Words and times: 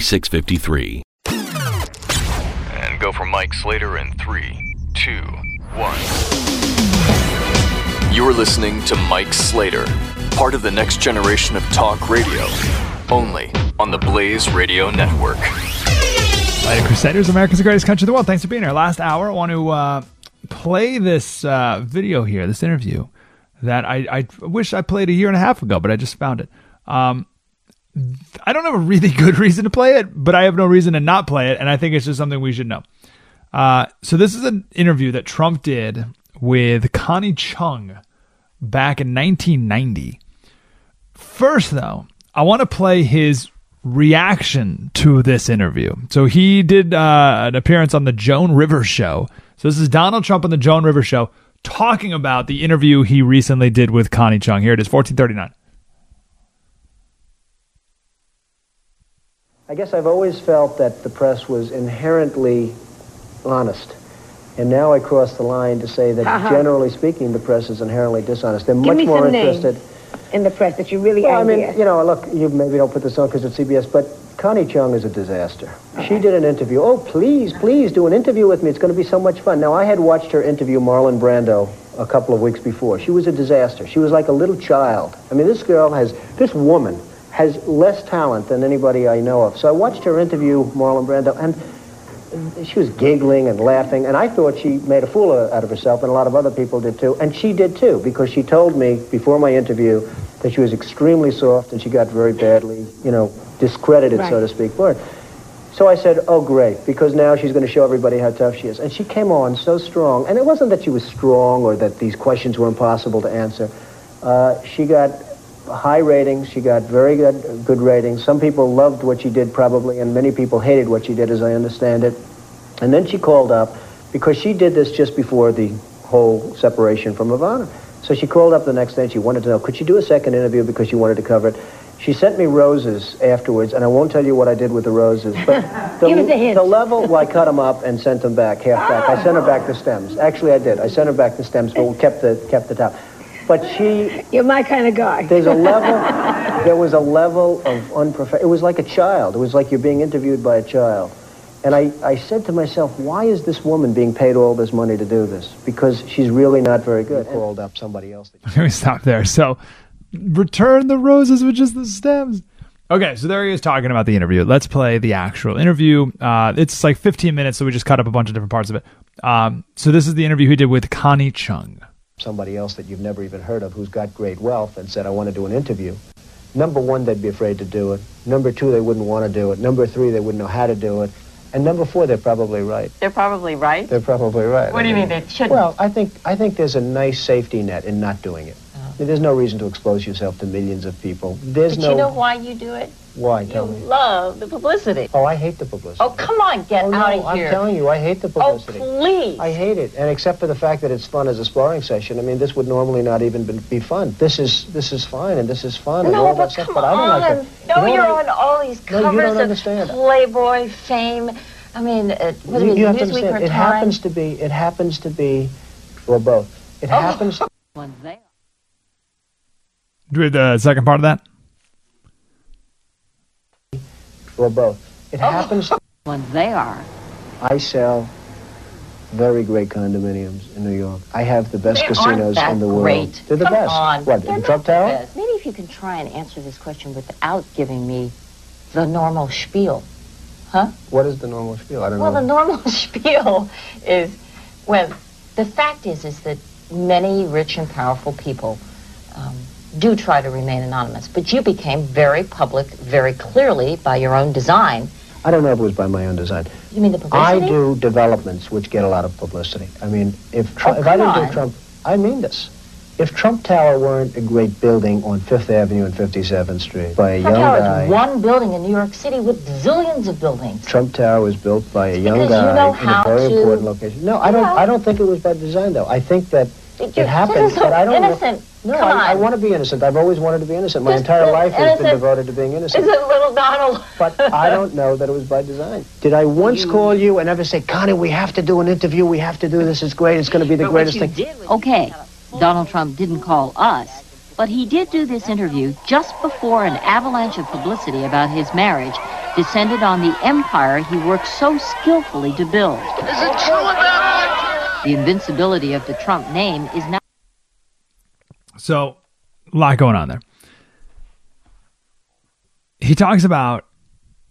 4653. 0.00 1.02
And 1.26 3.00
go 3.00 3.10
for 3.10 3.26
Mike 3.26 3.52
Slater 3.52 3.98
in 3.98 4.12
three, 4.12 4.76
two, 4.94 5.22
one. 5.74 5.98
You're 8.14 8.32
listening 8.32 8.84
to 8.84 8.94
Mike 9.08 9.34
Slater, 9.34 9.84
part 10.30 10.54
of 10.54 10.62
the 10.62 10.70
next 10.70 11.00
generation 11.00 11.56
of 11.56 11.64
talk 11.70 12.08
radio, 12.08 12.46
only 13.10 13.50
on 13.80 13.90
the 13.90 13.98
Blaze 13.98 14.48
Radio 14.52 14.90
Network. 14.90 15.38
Later, 16.64 16.86
Crusaders, 16.86 17.28
America's 17.28 17.58
the 17.58 17.64
greatest 17.64 17.86
country 17.86 18.04
in 18.04 18.06
the 18.06 18.12
world. 18.12 18.26
Thanks 18.26 18.42
for 18.42 18.48
being 18.48 18.62
here. 18.62 18.72
Last 18.72 19.00
hour, 19.00 19.30
I 19.30 19.32
want 19.32 19.50
to 19.50 19.68
uh, 19.68 20.02
play 20.48 20.98
this 20.98 21.44
uh, 21.44 21.82
video 21.84 22.22
here, 22.22 22.46
this 22.46 22.62
interview 22.62 23.08
that 23.62 23.84
I, 23.84 24.06
I 24.10 24.26
wish 24.46 24.72
I 24.72 24.82
played 24.82 25.08
a 25.08 25.12
year 25.12 25.26
and 25.26 25.36
a 25.36 25.40
half 25.40 25.62
ago, 25.62 25.80
but 25.80 25.90
I 25.90 25.96
just 25.96 26.14
found 26.16 26.40
it. 26.40 26.48
Um, 26.86 27.26
I 28.44 28.52
don't 28.52 28.64
have 28.64 28.74
a 28.74 28.78
really 28.78 29.10
good 29.16 29.38
reason 29.38 29.64
to 29.64 29.70
play 29.70 29.96
it, 29.96 30.08
but 30.12 30.34
I 30.34 30.44
have 30.44 30.56
no 30.56 30.66
reason 30.66 30.92
to 30.94 31.00
not 31.00 31.26
play 31.26 31.50
it, 31.50 31.58
and 31.60 31.68
I 31.68 31.76
think 31.76 31.94
it's 31.94 32.06
just 32.06 32.18
something 32.18 32.40
we 32.40 32.52
should 32.52 32.66
know. 32.66 32.82
Uh, 33.52 33.86
so 34.02 34.16
this 34.16 34.34
is 34.34 34.44
an 34.44 34.64
interview 34.74 35.12
that 35.12 35.24
Trump 35.24 35.62
did 35.62 36.04
with 36.40 36.92
Connie 36.92 37.32
Chung 37.32 37.98
back 38.60 39.00
in 39.00 39.14
1990. 39.14 40.20
First, 41.14 41.70
though, 41.70 42.06
I 42.34 42.42
want 42.42 42.60
to 42.60 42.66
play 42.66 43.02
his 43.02 43.50
reaction 43.82 44.90
to 44.94 45.22
this 45.22 45.48
interview. 45.48 45.94
So 46.10 46.26
he 46.26 46.62
did 46.62 46.92
uh, 46.92 47.44
an 47.48 47.54
appearance 47.54 47.94
on 47.94 48.04
the 48.04 48.12
Joan 48.12 48.52
Rivers 48.52 48.86
show. 48.86 49.28
So 49.56 49.68
this 49.68 49.78
is 49.78 49.88
Donald 49.88 50.24
Trump 50.24 50.44
on 50.44 50.50
the 50.50 50.56
Joan 50.56 50.84
Rivers 50.84 51.06
show 51.06 51.30
talking 51.62 52.12
about 52.12 52.46
the 52.46 52.62
interview 52.62 53.02
he 53.02 53.22
recently 53.22 53.70
did 53.70 53.90
with 53.90 54.10
Connie 54.10 54.38
Chung. 54.38 54.62
Here 54.62 54.72
it 54.72 54.80
is, 54.80 54.92
1439. 54.92 55.52
I 59.70 59.74
guess 59.74 59.92
I've 59.92 60.06
always 60.06 60.40
felt 60.40 60.78
that 60.78 61.02
the 61.02 61.10
press 61.10 61.46
was 61.46 61.70
inherently 61.72 62.72
honest. 63.44 63.94
And 64.56 64.70
now 64.70 64.92
I 64.94 64.98
cross 64.98 65.36
the 65.36 65.42
line 65.42 65.80
to 65.80 65.88
say 65.88 66.12
that 66.12 66.26
Uh-huh. 66.26 66.48
generally 66.50 66.88
speaking, 66.88 67.32
the 67.34 67.38
press 67.38 67.68
is 67.68 67.82
inherently 67.82 68.22
dishonest. 68.22 68.64
They're 68.66 68.74
Give 68.74 68.96
much 68.96 69.06
more 69.06 69.26
interested. 69.26 69.76
in 70.32 70.42
the 70.42 70.50
press 70.50 70.76
that 70.78 70.90
you 70.90 70.98
really 71.00 71.24
are. 71.26 71.32
Well, 71.32 71.40
I 71.40 71.44
mean, 71.44 71.78
you 71.78 71.84
know, 71.84 72.02
look, 72.02 72.26
you 72.32 72.48
maybe 72.48 72.78
don't 72.78 72.90
put 72.92 73.02
this 73.02 73.18
on 73.18 73.28
because 73.28 73.44
it's 73.44 73.56
CBS, 73.58 73.84
but 73.92 74.06
Connie 74.38 74.64
Chung 74.64 74.94
is 74.94 75.04
a 75.04 75.08
disaster. 75.10 75.68
She 76.06 76.18
did 76.18 76.32
an 76.32 76.44
interview. 76.44 76.80
Oh, 76.80 76.96
please, 76.96 77.52
please 77.52 77.92
do 77.92 78.06
an 78.06 78.14
interview 78.14 78.46
with 78.46 78.62
me. 78.62 78.70
It's 78.70 78.78
going 78.78 78.92
to 78.92 78.96
be 78.96 79.04
so 79.06 79.20
much 79.20 79.40
fun. 79.40 79.60
Now, 79.60 79.74
I 79.74 79.84
had 79.84 80.00
watched 80.00 80.32
her 80.32 80.42
interview 80.42 80.80
Marlon 80.80 81.20
Brando 81.20 81.68
a 81.98 82.06
couple 82.06 82.34
of 82.34 82.40
weeks 82.40 82.58
before. 82.60 82.98
She 82.98 83.10
was 83.10 83.26
a 83.26 83.32
disaster. 83.32 83.86
She 83.86 83.98
was 83.98 84.12
like 84.12 84.28
a 84.28 84.32
little 84.32 84.56
child. 84.56 85.14
I 85.30 85.34
mean, 85.34 85.46
this 85.46 85.62
girl 85.62 85.92
has, 85.92 86.14
this 86.36 86.54
woman 86.54 86.98
has 87.38 87.56
less 87.68 88.02
talent 88.02 88.48
than 88.48 88.64
anybody 88.64 89.06
I 89.06 89.20
know 89.20 89.42
of. 89.42 89.56
So 89.56 89.68
I 89.68 89.70
watched 89.70 90.02
her 90.02 90.18
interview 90.18 90.64
Marlon 90.72 91.06
Brando, 91.06 91.36
and 91.38 92.66
she 92.66 92.80
was 92.80 92.90
giggling 92.90 93.46
and 93.46 93.60
laughing, 93.60 94.06
and 94.06 94.16
I 94.16 94.28
thought 94.28 94.58
she 94.58 94.70
made 94.70 95.04
a 95.04 95.06
fool 95.06 95.30
out 95.30 95.62
of 95.62 95.70
herself, 95.70 96.02
and 96.02 96.10
a 96.10 96.12
lot 96.12 96.26
of 96.26 96.34
other 96.34 96.50
people 96.50 96.80
did 96.80 96.98
too. 96.98 97.14
And 97.20 97.32
she 97.32 97.52
did 97.52 97.76
too, 97.76 98.00
because 98.02 98.28
she 98.28 98.42
told 98.42 98.76
me 98.76 99.00
before 99.12 99.38
my 99.38 99.54
interview 99.54 100.00
that 100.40 100.52
she 100.52 100.60
was 100.60 100.72
extremely 100.72 101.30
soft 101.30 101.70
and 101.70 101.80
she 101.80 101.90
got 101.90 102.08
very 102.08 102.32
badly, 102.32 102.84
you 103.04 103.12
know, 103.12 103.32
discredited, 103.60 104.18
so 104.18 104.40
to 104.40 104.48
speak, 104.48 104.72
for 104.72 104.90
it. 104.90 104.98
So 105.74 105.86
I 105.86 105.94
said, 105.94 106.24
oh, 106.26 106.40
great, 106.40 106.84
because 106.86 107.14
now 107.14 107.36
she's 107.36 107.52
going 107.52 107.64
to 107.64 107.70
show 107.70 107.84
everybody 107.84 108.18
how 108.18 108.32
tough 108.32 108.56
she 108.56 108.66
is. 108.66 108.80
And 108.80 108.92
she 108.92 109.04
came 109.04 109.30
on 109.30 109.54
so 109.54 109.78
strong. 109.78 110.26
And 110.26 110.36
it 110.38 110.44
wasn't 110.44 110.70
that 110.70 110.82
she 110.82 110.90
was 110.90 111.04
strong 111.04 111.62
or 111.62 111.76
that 111.76 112.00
these 112.00 112.16
questions 112.16 112.58
were 112.58 112.66
impossible 112.66 113.22
to 113.22 113.30
answer. 113.30 113.70
Uh, 114.24 114.60
she 114.64 114.86
got 114.86 115.27
high 115.68 115.98
ratings. 115.98 116.48
She 116.48 116.60
got 116.60 116.82
very 116.82 117.16
good, 117.16 117.64
good 117.64 117.80
ratings. 117.80 118.24
Some 118.24 118.40
people 118.40 118.74
loved 118.74 119.02
what 119.02 119.20
she 119.22 119.30
did 119.30 119.52
probably, 119.52 120.00
and 120.00 120.14
many 120.14 120.32
people 120.32 120.60
hated 120.60 120.88
what 120.88 121.06
she 121.06 121.14
did, 121.14 121.30
as 121.30 121.42
I 121.42 121.54
understand 121.54 122.04
it. 122.04 122.14
And 122.80 122.92
then 122.92 123.06
she 123.06 123.18
called 123.18 123.50
up 123.50 123.76
because 124.12 124.36
she 124.36 124.52
did 124.52 124.74
this 124.74 124.92
just 124.92 125.16
before 125.16 125.52
the 125.52 125.68
whole 126.04 126.54
separation 126.56 127.14
from 127.14 127.28
Ivana. 127.28 127.68
So 128.02 128.14
she 128.14 128.26
called 128.26 128.52
up 128.54 128.64
the 128.64 128.72
next 128.72 128.94
day 128.94 129.02
and 129.02 129.12
she 129.12 129.18
wanted 129.18 129.42
to 129.42 129.50
know, 129.50 129.58
could 129.58 129.76
she 129.76 129.84
do 129.84 129.96
a 129.96 130.02
second 130.02 130.34
interview 130.34 130.62
because 130.62 130.88
she 130.88 130.96
wanted 130.96 131.16
to 131.16 131.22
cover 131.22 131.48
it. 131.48 131.56
She 132.00 132.12
sent 132.12 132.38
me 132.38 132.46
roses 132.46 133.20
afterwards, 133.20 133.72
and 133.72 133.82
I 133.82 133.88
won't 133.88 134.12
tell 134.12 134.24
you 134.24 134.36
what 134.36 134.46
I 134.46 134.54
did 134.54 134.70
with 134.70 134.84
the 134.84 134.92
roses, 134.92 135.34
but 135.44 135.62
the, 136.00 136.06
Give 136.08 136.18
us 136.18 136.30
a 136.30 136.36
hint. 136.36 136.54
the 136.54 136.62
level, 136.62 137.02
well, 137.02 137.16
I 137.16 137.26
cut 137.26 137.46
them 137.46 137.58
up 137.58 137.82
and 137.82 138.00
sent 138.00 138.22
them 138.22 138.36
back, 138.36 138.62
half 138.62 138.88
back. 138.88 139.08
I 139.08 139.20
sent 139.24 139.34
her 139.34 139.44
back 139.44 139.66
the 139.66 139.74
stems. 139.74 140.16
Actually, 140.16 140.52
I 140.52 140.58
did. 140.58 140.78
I 140.78 140.86
sent 140.86 141.08
her 141.08 141.12
back 141.12 141.36
the 141.36 141.42
stems, 141.42 141.74
but 141.74 141.82
we 141.82 141.98
kept 141.98 142.22
the, 142.22 142.46
kept 142.48 142.68
the 142.68 142.76
top. 142.76 142.94
But 143.48 143.66
she, 143.76 144.22
You're 144.30 144.44
my 144.44 144.62
kind 144.62 144.86
of 144.86 144.94
guy. 144.94 145.24
there's 145.26 145.46
a 145.46 145.54
level, 145.54 145.92
there 146.64 146.76
was 146.76 146.92
a 146.92 147.00
level 147.00 147.66
of 147.66 147.92
unprofessional. 147.94 148.42
It 148.42 148.50
was 148.50 148.62
like 148.62 148.78
a 148.78 148.82
child. 148.82 149.34
It 149.34 149.38
was 149.38 149.54
like 149.54 149.70
you're 149.70 149.80
being 149.80 150.02
interviewed 150.02 150.44
by 150.44 150.56
a 150.56 150.62
child. 150.62 151.10
And 151.64 151.74
I, 151.74 151.90
I 152.04 152.16
said 152.16 152.44
to 152.44 152.52
myself, 152.52 152.98
why 153.00 153.24
is 153.24 153.44
this 153.44 153.64
woman 153.64 153.92
being 153.92 154.14
paid 154.14 154.36
all 154.36 154.54
this 154.54 154.72
money 154.72 154.96
to 154.96 155.04
do 155.04 155.26
this? 155.26 155.52
Because 155.64 156.08
she's 156.08 156.30
really 156.30 156.60
not 156.60 156.84
very 156.84 157.02
good. 157.02 157.26
called 157.26 157.58
up 157.58 157.76
somebody 157.76 158.12
else. 158.12 158.30
Let 158.46 158.58
me 158.58 158.68
stop 158.68 159.02
there. 159.02 159.24
So, 159.24 159.58
return 160.12 160.86
the 160.86 160.98
roses 160.98 161.42
with 161.42 161.56
just 161.56 161.74
the 161.74 161.84
stems. 161.86 162.42
Okay, 162.90 163.16
so 163.16 163.28
there 163.28 163.44
he 163.46 163.52
is 163.52 163.60
talking 163.60 163.90
about 163.90 164.06
the 164.06 164.14
interview. 164.14 164.44
Let's 164.44 164.66
play 164.66 164.98
the 164.98 165.14
actual 165.14 165.56
interview. 165.56 166.12
Uh, 166.20 166.54
it's 166.56 166.84
like 166.84 166.96
15 166.96 167.34
minutes, 167.34 167.58
so 167.58 167.64
we 167.64 167.72
just 167.72 167.84
cut 167.84 167.98
up 167.98 168.06
a 168.06 168.10
bunch 168.10 168.28
of 168.28 168.34
different 168.34 168.50
parts 168.50 168.70
of 168.70 168.76
it. 168.76 168.84
Um, 169.22 169.64
so 169.74 169.90
this 169.90 170.06
is 170.06 170.14
the 170.14 170.24
interview 170.24 170.48
he 170.48 170.56
did 170.56 170.66
with 170.66 170.88
Connie 170.90 171.30
Chung. 171.30 171.80
Somebody 172.20 172.56
else 172.56 172.74
that 172.74 172.86
you've 172.86 173.00
never 173.00 173.22
even 173.22 173.40
heard 173.40 173.62
of 173.62 173.72
who's 173.72 173.88
got 173.88 174.12
great 174.14 174.40
wealth 174.40 174.76
and 174.76 174.88
said, 174.88 175.06
I 175.06 175.10
want 175.10 175.28
to 175.28 175.34
do 175.34 175.46
an 175.46 175.52
interview. 175.52 175.94
Number 176.54 176.80
one, 176.80 177.04
they'd 177.04 177.20
be 177.20 177.28
afraid 177.28 177.58
to 177.58 177.64
do 177.64 177.92
it. 177.92 178.00
Number 178.26 178.52
two, 178.52 178.72
they 178.72 178.80
wouldn't 178.80 179.06
want 179.06 179.26
to 179.26 179.32
do 179.32 179.52
it. 179.52 179.58
Number 179.58 179.86
three, 179.86 180.10
they 180.10 180.20
wouldn't 180.20 180.38
know 180.38 180.48
how 180.48 180.66
to 180.66 180.74
do 180.74 181.02
it. 181.02 181.10
And 181.52 181.64
number 181.64 181.84
four, 181.84 182.06
they're 182.06 182.18
probably 182.18 182.62
right. 182.62 182.90
They're 183.00 183.10
probably 183.10 183.54
right. 183.54 183.88
They're 183.88 184.00
probably 184.00 184.44
right. 184.44 184.72
What 184.72 184.82
do 184.82 184.88
you 184.88 184.94
mean 184.94 185.08
they 185.08 185.26
shouldn't? 185.28 185.50
Well, 185.50 185.74
I 185.78 185.88
think 185.88 186.12
I 186.24 186.36
think 186.36 186.56
there's 186.56 186.76
a 186.76 186.80
nice 186.80 187.20
safety 187.20 187.62
net 187.62 187.86
in 187.86 188.00
not 188.00 188.20
doing 188.20 188.48
it. 188.48 188.56
Uh-huh. 188.74 188.92
There's 188.98 189.20
no 189.20 189.32
reason 189.32 189.58
to 189.60 189.66
expose 189.66 190.06
yourself 190.06 190.38
to 190.40 190.46
millions 190.46 190.84
of 190.84 191.00
people. 191.00 191.38
There's 191.42 191.76
but 191.76 191.82
no 191.82 191.90
you 191.90 191.96
know 191.96 192.12
why 192.12 192.34
you 192.34 192.54
do 192.54 192.74
it? 192.74 192.92
Why. 193.18 193.42
You 193.42 193.52
Tell 193.52 193.66
me. 193.66 193.78
love 193.80 194.40
the 194.40 194.46
publicity. 194.46 195.08
Oh, 195.12 195.24
I 195.24 195.34
hate 195.34 195.58
the 195.58 195.66
publicity. 195.66 195.98
Oh, 196.00 196.10
come 196.10 196.40
on, 196.40 196.64
get 196.64 196.84
Oh, 196.84 196.94
out 196.94 197.10
no, 197.16 197.20
of 197.20 197.26
I'm 197.26 197.36
here. 197.36 197.50
telling 197.50 197.76
you, 197.76 197.88
I 197.88 197.98
hate 197.98 198.20
the 198.22 198.28
publicity. 198.28 198.78
oh, 198.78 198.82
publicity. 198.84 198.98
please. 199.00 199.38
I 199.40 199.52
hate 199.52 199.78
it, 199.78 199.94
and 199.96 200.08
except 200.08 200.38
for 200.40 200.46
the 200.46 200.54
fact 200.54 200.82
that 200.82 200.90
it's 200.90 201.06
fun 201.06 201.28
as 201.28 201.38
a 201.38 201.44
sparring 201.44 201.82
session. 201.82 202.18
I 202.18 202.22
mean, 202.22 202.38
this 202.38 202.54
would 202.56 202.68
normally 202.68 203.02
not 203.02 203.22
even 203.22 203.44
be, 203.44 203.58
be 203.58 203.80
fun. 203.80 204.14
This 204.18 204.38
is 204.38 204.72
this 204.72 204.92
is 204.92 205.04
fine, 205.04 205.38
and 205.38 205.48
this 205.48 205.64
is 205.64 205.76
fun, 205.76 206.06
and 206.06 206.12
no, 206.14 206.26
all 206.26 206.34
but 206.34 206.46
that 206.46 206.52
stuff. 206.52 206.66
come 206.66 206.74
But 206.76 206.84
I 206.84 206.90
don't 206.92 207.00
on. 207.00 207.20
like 207.20 207.46
that. 207.66 207.68
No, 207.68 207.76
You 207.76 207.82
know 207.88 207.94
you're 208.04 208.12
what 208.14 208.28
on 208.28 208.30
all 208.30 208.66
these 208.66 208.90
No, 208.90 208.98
you 208.98 209.04
covers 209.04 209.22
don't 209.24 209.36
of 209.36 209.42
understand. 209.42 209.90
Playboy, 209.90 210.68
Fame. 210.68 211.30
I 211.74 211.82
mean, 211.82 212.10
uh, 212.10 212.32
whether 212.46 212.64
You, 212.66 212.74
you 212.76 212.86
have 212.86 212.98
to 212.98 213.04
Newsweek 213.04 213.22
or 213.24 213.26
understand. 213.26 213.44
It 213.44 213.48
Time. 213.48 213.72
happens 213.72 213.98
to 214.00 214.10
be. 214.10 214.32
It 214.40 214.50
happens 214.50 214.98
to 215.00 215.10
be, 215.10 215.48
or 216.06 216.18
both. 216.18 216.48
It 216.82 216.90
Oh. 216.90 216.98
happens. 216.98 217.40
When 217.74 217.92
they 218.02 218.18
Do 220.10 220.20
we 220.20 220.24
have 220.24 220.32
the 220.32 220.58
second 220.58 220.84
part 220.86 220.96
of 220.96 221.02
that? 221.02 221.20
Or 224.38 224.48
both. 224.48 224.78
It 225.12 225.20
Oh. 225.20 225.28
happens. 225.30 225.70
when 226.04 226.22
they 226.32 226.52
are. 226.52 226.78
I 227.42 227.58
sell 227.58 228.08
very 229.12 229.42
great 229.42 229.68
condominiums 229.68 230.54
in 230.56 230.64
New 230.64 230.76
York. 230.76 231.00
I 231.12 231.22
have 231.22 231.50
the 231.50 231.58
best 231.58 231.80
They 231.80 231.86
casinos 231.86 232.38
in 232.38 232.60
the 232.60 232.66
world. 232.66 232.82
great. 232.82 233.22
They're 233.26 233.36
the 233.36 233.44
Come 233.44 233.54
best. 233.54 233.72
on. 233.72 234.04
What? 234.04 234.22
They're 234.22 234.40
the 234.40 234.46
Trump 234.46 234.64
Tower? 234.64 234.86
best. 234.88 235.16
Maybe 235.16 235.32
if 235.32 235.44
you 235.44 235.52
can 235.52 235.66
try 235.68 236.00
and 236.00 236.08
answer 236.10 236.40
this 236.40 236.56
question 236.56 236.94
without 236.94 237.44
giving 237.54 237.86
me 237.86 238.10
the 238.72 238.86
normal 238.86 239.28
spiel. 239.28 239.82
Huh? 240.48 240.68
What 240.90 241.04
is 241.06 241.18
the 241.18 241.26
normal 241.26 241.58
spiel? 241.58 241.82
I 241.84 241.90
don't 241.90 241.98
Well, 241.98 242.10
know. 242.12 242.20
Well, 242.20 242.22
the 242.22 242.26
normal 242.26 242.58
spiel 242.70 243.50
is, 243.86 244.10
well, 244.66 244.90
the 245.36 245.44
fact 245.44 245.86
is, 245.86 246.04
is 246.06 246.20
that 246.20 246.38
many 246.70 247.26
rich 247.26 247.58
and 247.58 247.68
powerful 247.68 248.12
people 248.14 248.58
do 249.78 249.96
try 249.96 250.20
to 250.20 250.30
remain 250.30 250.62
anonymous, 250.62 251.08
but 251.08 251.32
you 251.32 251.42
became 251.42 251.82
very 251.84 252.24
public, 252.24 252.66
very 252.68 253.12
clearly 253.14 253.76
by 253.76 253.96
your 253.96 254.14
own 254.14 254.32
design. 254.32 254.88
I 255.24 255.30
don't 255.30 255.42
know 255.42 255.52
if 255.52 255.58
it 255.58 255.62
was 255.62 255.74
by 255.74 255.86
my 255.86 256.06
own 256.06 256.16
design. 256.16 256.46
You 256.72 256.80
mean 256.80 256.92
the 256.92 256.98
publicity? 256.98 257.44
I 257.44 257.48
do 257.48 257.74
developments 257.76 258.50
which 258.50 258.70
get 258.70 258.84
a 258.84 258.88
lot 258.88 259.04
of 259.04 259.16
publicity. 259.16 259.68
I 259.82 259.86
mean, 259.86 260.14
if 260.32 260.54
Trump, 260.56 260.78
Oh, 260.78 260.80
if 260.80 260.86
I 260.86 260.96
didn't 260.96 261.08
on. 261.08 261.26
do 261.26 261.32
Trump, 261.32 261.54
I 261.84 261.96
mean 261.96 262.20
this. 262.20 262.50
If 262.98 263.14
Trump 263.14 263.44
Tower 263.44 263.78
weren't 263.78 264.16
a 264.16 264.20
great 264.20 264.60
building 264.60 265.04
on 265.04 265.20
Fifth 265.20 265.50
Avenue 265.50 265.84
and 265.84 265.94
57th 265.94 266.60
Street 266.60 266.96
by 266.96 267.10
a 267.10 267.20
Trump 267.20 267.36
young 267.36 267.42
Tower 267.44 267.58
guy, 267.60 267.84
is 267.84 267.90
one 267.90 268.20
building 268.20 268.52
in 268.54 268.62
New 268.62 268.72
York 268.72 268.92
City 268.92 269.20
with 269.20 269.46
zillions 269.62 270.08
of 270.08 270.18
buildings. 270.18 270.66
Trump 270.66 270.94
Tower 270.94 271.20
was 271.20 271.36
built 271.36 271.72
by 271.72 271.88
a 271.90 271.96
young 271.96 272.18
because 272.18 272.30
you 272.30 272.36
guy 272.36 272.54
know 272.54 272.74
in 272.74 272.88
a 272.88 273.02
very 273.04 273.28
to- 273.28 273.36
important 273.38 273.64
location. 273.66 274.04
No, 274.04 274.18
I 274.18 274.32
don't. 274.32 274.44
I 274.44 274.66
don't 274.66 274.82
think 274.84 274.98
it 274.98 275.04
was 275.04 275.20
by 275.20 275.34
design, 275.34 275.74
though. 275.74 275.86
I 275.86 276.00
think 276.00 276.30
that 276.30 276.48
it 276.80 277.06
happens, 277.06 277.54
but 277.54 277.72
I 277.72 277.84
don't. 277.84 278.00
know- 278.00 278.08
innocent. 278.08 278.44
No, 278.64 278.76
Come 278.76 278.98
I, 278.98 279.12
I 279.12 279.14
want 279.14 279.34
to 279.34 279.40
be 279.40 279.54
innocent. 279.54 279.82
I've 279.82 279.96
always 279.96 280.18
wanted 280.18 280.40
to 280.40 280.46
be 280.46 280.54
innocent. 280.54 280.84
My 280.84 280.92
Just 280.92 281.04
entire 281.04 281.26
be 281.26 281.32
life 281.32 281.52
has 281.52 281.78
been 281.78 281.90
devoted 281.90 282.26
to 282.26 282.32
being 282.32 282.52
innocent. 282.54 282.84
Is 282.84 282.90
it 282.90 283.06
little 283.06 283.32
Donald? 283.34 283.84
But 283.98 284.20
I 284.20 284.50
don't 284.56 284.74
know 284.74 284.96
that 284.96 285.08
it 285.08 285.12
was 285.12 285.24
by 285.24 285.42
design. 285.42 285.84
Did 286.00 286.12
I 286.12 286.24
once 286.26 286.64
call 286.64 286.94
you 286.94 287.18
and 287.18 287.28
ever 287.28 287.44
say, 287.44 287.60
Connie, 287.62 287.92
we 287.92 288.10
have 288.10 288.32
to 288.34 288.42
do 288.42 288.60
an 288.60 288.68
interview. 288.68 289.06
We 289.06 289.18
have 289.20 289.38
to 289.40 289.48
do 289.48 289.58
this. 289.64 289.82
It's 289.82 289.94
great. 289.94 290.18
It's 290.18 290.28
going 290.28 290.44
to 290.44 290.48
be 290.48 290.56
the 290.56 290.64
But 290.64 290.72
greatest 290.72 290.98
thing. 290.98 291.14
Okay, 291.48 291.92
Donald 292.38 292.68
Trump 292.68 292.96
didn't 292.96 293.20
call 293.20 293.52
us, 293.56 294.02
but 294.36 294.48
he 294.48 294.66
did 294.66 294.90
do 294.90 295.06
this 295.06 295.28
interview 295.28 295.74
just 295.84 296.20
before 296.20 296.64
an 296.64 296.76
avalanche 296.78 297.38
of 297.38 297.48
publicity 297.48 298.04
about 298.04 298.30
his 298.30 298.52
marriage 298.52 299.00
descended 299.34 299.82
on 299.82 300.00
the 300.00 300.20
empire 300.22 300.78
he 300.78 300.98
worked 300.98 301.28
so 301.28 301.56
skillfully 301.58 302.34
to 302.34 302.44
build. 302.44 302.80
Is 302.80 303.22
it 303.22 303.38
true 303.38 303.54
The 304.84 304.94
invincibility 304.94 305.72
of 305.72 305.86
the 305.86 305.94
Trump 305.94 306.28
name 306.30 306.66
is 306.74 306.84
now. 306.86 306.98
So, 308.56 308.96
a 309.52 309.56
lot 309.56 309.78
going 309.78 309.96
on 309.96 310.08
there. 310.08 310.20
He 312.80 312.94
talks 312.94 313.24
about 313.24 313.66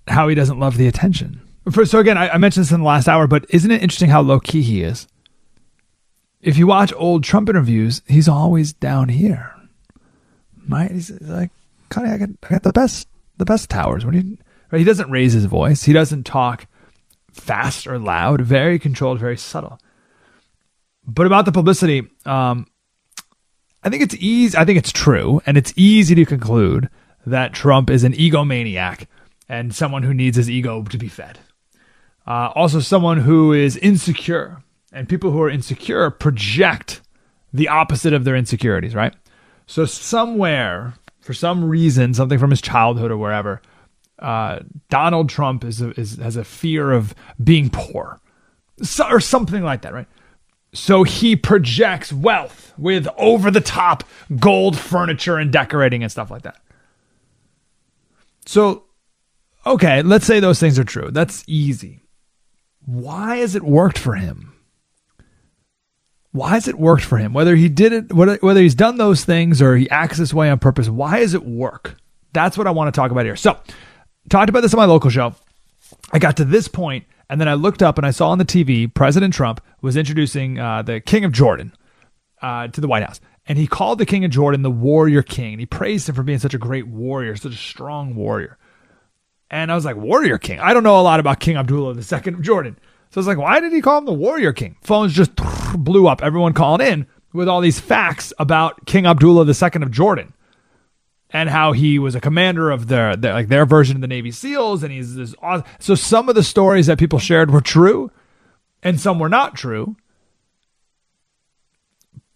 how 0.08 0.28
he 0.28 0.36
doesn't 0.36 0.60
love 0.60 0.78
the 0.78 0.88
attention. 0.88 1.42
For, 1.72 1.86
so 1.86 2.00
again, 2.00 2.18
I, 2.18 2.30
I 2.30 2.38
mentioned 2.38 2.66
this 2.66 2.72
in 2.72 2.80
the 2.80 2.86
last 2.86 3.08
hour, 3.08 3.28
but 3.28 3.46
isn't 3.50 3.70
it 3.70 3.82
interesting 3.82 4.10
how 4.10 4.22
low 4.22 4.40
key 4.40 4.62
he 4.62 4.84
is? 4.84 5.08
If 6.42 6.58
you 6.58 6.68
watch 6.68 6.94
old 6.96 7.24
Trump 7.24 7.50
interviews, 7.50 8.02
he's 8.08 8.30
always 8.30 8.72
down 8.74 9.10
here. 9.10 9.54
Right? 10.70 10.92
He's 10.92 11.12
like, 11.22 11.52
Connie, 11.90 12.10
I 12.10 12.18
got, 12.18 12.30
I 12.44 12.50
got 12.50 12.64
the 12.64 12.74
best, 12.74 13.08
the 13.38 13.46
best 13.46 13.70
towers. 13.70 14.06
When 14.06 14.14
he, 14.14 14.38
right? 14.72 14.80
he 14.80 14.86
doesn't 14.86 15.12
raise 15.12 15.34
his 15.34 15.46
voice, 15.46 15.84
he 15.84 15.94
doesn't 15.94 16.24
talk 16.24 16.68
fast 17.32 17.86
or 17.86 18.00
loud. 18.00 18.42
Very 18.42 18.80
controlled, 18.80 19.20
very 19.20 19.38
subtle. 19.38 19.80
But 21.08 21.26
about 21.26 21.46
the 21.46 21.54
publicity, 21.54 22.06
um, 22.26 22.68
I 23.82 23.90
think 23.90 24.04
it's 24.04 24.16
easy. 24.16 24.58
I 24.58 24.66
think 24.66 24.78
it's 24.78 24.92
true, 24.92 25.42
and 25.46 25.58
it's 25.58 25.74
easy 25.78 26.14
to 26.16 26.26
conclude 26.26 26.90
that 27.26 27.54
Trump 27.54 27.90
is 27.90 28.04
an 28.04 28.14
egomaniac 28.14 29.08
and 29.48 29.74
someone 29.74 30.04
who 30.04 30.14
needs 30.14 30.36
his 30.36 30.50
ego 30.50 30.84
to 30.84 30.98
be 30.98 31.08
fed. 31.08 31.40
Uh, 32.26 32.52
also, 32.56 32.82
someone 32.82 33.20
who 33.20 33.54
is 33.54 33.78
insecure, 33.78 34.62
and 34.92 35.08
people 35.08 35.32
who 35.32 35.42
are 35.42 35.50
insecure 35.50 36.10
project 36.12 37.02
the 37.54 37.70
opposite 37.70 38.14
of 38.14 38.26
their 38.26 38.36
insecurities. 38.36 38.94
Right. 38.94 39.14
So 39.66 39.86
somewhere, 39.86 40.96
for 41.22 41.34
some 41.34 41.64
reason, 41.64 42.14
something 42.14 42.40
from 42.40 42.50
his 42.50 42.62
childhood 42.62 43.12
or 43.12 43.18
wherever, 43.18 43.62
uh, 44.20 44.60
Donald 44.90 45.30
Trump 45.30 45.64
is, 45.64 45.82
a, 45.82 45.92
is 46.00 46.18
has 46.18 46.36
a 46.36 46.44
fear 46.44 46.92
of 46.92 47.16
being 47.42 47.70
poor, 47.70 48.20
so, 48.82 49.08
or 49.08 49.22
something 49.22 49.64
like 49.64 49.84
that. 49.84 49.94
Right. 49.94 50.08
So 50.78 51.02
he 51.02 51.36
projects 51.36 52.14
wealth 52.14 52.72
with 52.78 53.08
over 53.18 53.50
the 53.50 53.62
top 53.62 54.04
gold 54.40 54.78
furniture 54.78 55.38
and 55.38 55.52
decorating 55.52 56.04
and 56.04 56.12
stuff 56.12 56.30
like 56.30 56.44
that. 56.44 56.62
So, 58.46 58.84
okay, 59.66 60.04
let's 60.04 60.28
say 60.28 60.40
those 60.40 60.60
things 60.60 60.78
are 60.78 60.84
true. 60.84 61.10
That's 61.10 61.44
easy. 61.48 62.04
Why 62.86 63.38
has 63.38 63.56
it 63.56 63.64
worked 63.64 63.98
for 63.98 64.14
him? 64.14 64.54
Why 66.32 66.52
has 66.52 66.68
it 66.68 66.78
worked 66.78 67.04
for 67.04 67.18
him? 67.18 67.34
Whether 67.34 67.56
he 67.56 67.70
did 67.70 67.92
it, 67.92 68.14
whether 68.14 68.62
he's 68.62 68.76
done 68.76 68.98
those 68.98 69.26
things 69.26 69.64
or 69.64 69.76
he 69.76 69.90
acts 69.90 70.20
this 70.20 70.34
way 70.34 70.48
on 70.50 70.60
purpose, 70.60 70.88
why 70.88 71.22
does 71.22 71.34
it 71.34 71.44
work? 71.44 71.98
That's 72.34 72.56
what 72.56 72.68
I 72.68 72.72
want 72.72 72.94
to 72.94 72.98
talk 72.98 73.10
about 73.10 73.26
here. 73.26 73.36
So, 73.36 73.58
talked 74.30 74.50
about 74.50 74.62
this 74.62 74.76
on 74.76 74.78
my 74.78 74.86
local 74.86 75.10
show. 75.10 75.34
I 76.14 76.20
got 76.20 76.38
to 76.38 76.46
this 76.46 76.68
point, 76.68 77.06
and 77.30 77.42
then 77.42 77.48
I 77.48 77.54
looked 77.56 77.84
up 77.84 77.98
and 77.98 78.06
I 78.06 78.12
saw 78.12 78.30
on 78.30 78.38
the 78.38 78.46
TV 78.46 78.92
President 78.94 79.34
Trump 79.34 79.62
was 79.82 79.98
introducing 79.98 80.60
uh, 80.60 80.82
the 80.82 81.00
King 81.00 81.26
of 81.26 81.32
Jordan 81.32 81.74
uh, 82.42 82.68
to 82.68 82.82
the 82.82 82.88
White 82.88 83.04
House. 83.04 83.20
And 83.48 83.58
he 83.58 83.68
called 83.68 84.00
the 84.00 84.06
King 84.06 84.26
of 84.26 84.32
Jordan 84.32 84.62
the 84.62 84.72
warrior 84.72 85.22
king. 85.22 85.54
And 85.54 85.60
he 85.60 85.66
praised 85.66 86.10
him 86.10 86.16
for 86.16 86.24
being 86.24 86.40
such 86.40 86.54
a 86.54 86.58
great 86.58 86.88
warrior, 86.88 87.36
such 87.36 87.54
a 87.54 87.58
strong 87.58 88.16
warrior. 88.16 88.58
And 89.50 89.72
I 89.72 89.76
was 89.76 89.86
like, 89.86 89.96
Warrior 89.96 90.38
King? 90.38 90.60
I 90.60 90.74
don't 90.74 90.84
know 90.84 91.00
a 91.00 91.02
lot 91.02 91.22
about 91.22 91.40
King 91.40 91.56
Abdullah 91.56 91.96
II 91.96 92.34
of 92.34 92.42
Jordan. 92.42 92.78
So 93.12 93.20
I 93.20 93.22
was 93.22 93.28
like, 93.28 93.38
why 93.38 93.62
did 93.62 93.72
he 93.72 93.80
call 93.80 94.00
him 94.00 94.06
the 94.06 94.12
Warrior 94.12 94.52
King? 94.52 94.76
Phones 94.82 95.14
just 95.14 95.32
blew 95.78 96.08
up, 96.08 96.22
everyone 96.22 96.52
calling 96.52 96.86
in 96.86 97.08
with 97.32 97.48
all 97.48 97.62
these 97.62 97.80
facts 97.80 98.34
about 98.40 98.86
King 98.86 99.06
Abdullah 99.06 99.46
II 99.46 99.82
of 99.82 99.92
Jordan 99.92 100.34
and 101.32 101.50
how 101.50 101.74
he 101.74 102.00
was 102.00 102.16
a 102.16 102.22
commander 102.22 102.70
of 102.72 102.88
their, 102.88 103.16
their 103.16 103.34
like 103.34 103.48
their 103.50 103.66
version 103.66 103.96
of 103.98 104.02
the 104.02 104.08
Navy 104.08 104.32
SEALs, 104.32 104.84
and 104.84 104.92
he's 104.92 105.16
this. 105.16 105.36
aw- 105.42 105.64
So 105.80 105.94
some 105.96 106.30
of 106.30 106.36
the 106.36 106.44
stories 106.44 106.88
that 106.88 106.98
people 107.00 107.20
shared 107.20 107.52
were 107.52 107.62
true, 107.62 108.12
and 108.82 109.00
some 109.00 109.20
were 109.20 109.30
not 109.30 109.56
true, 109.56 109.96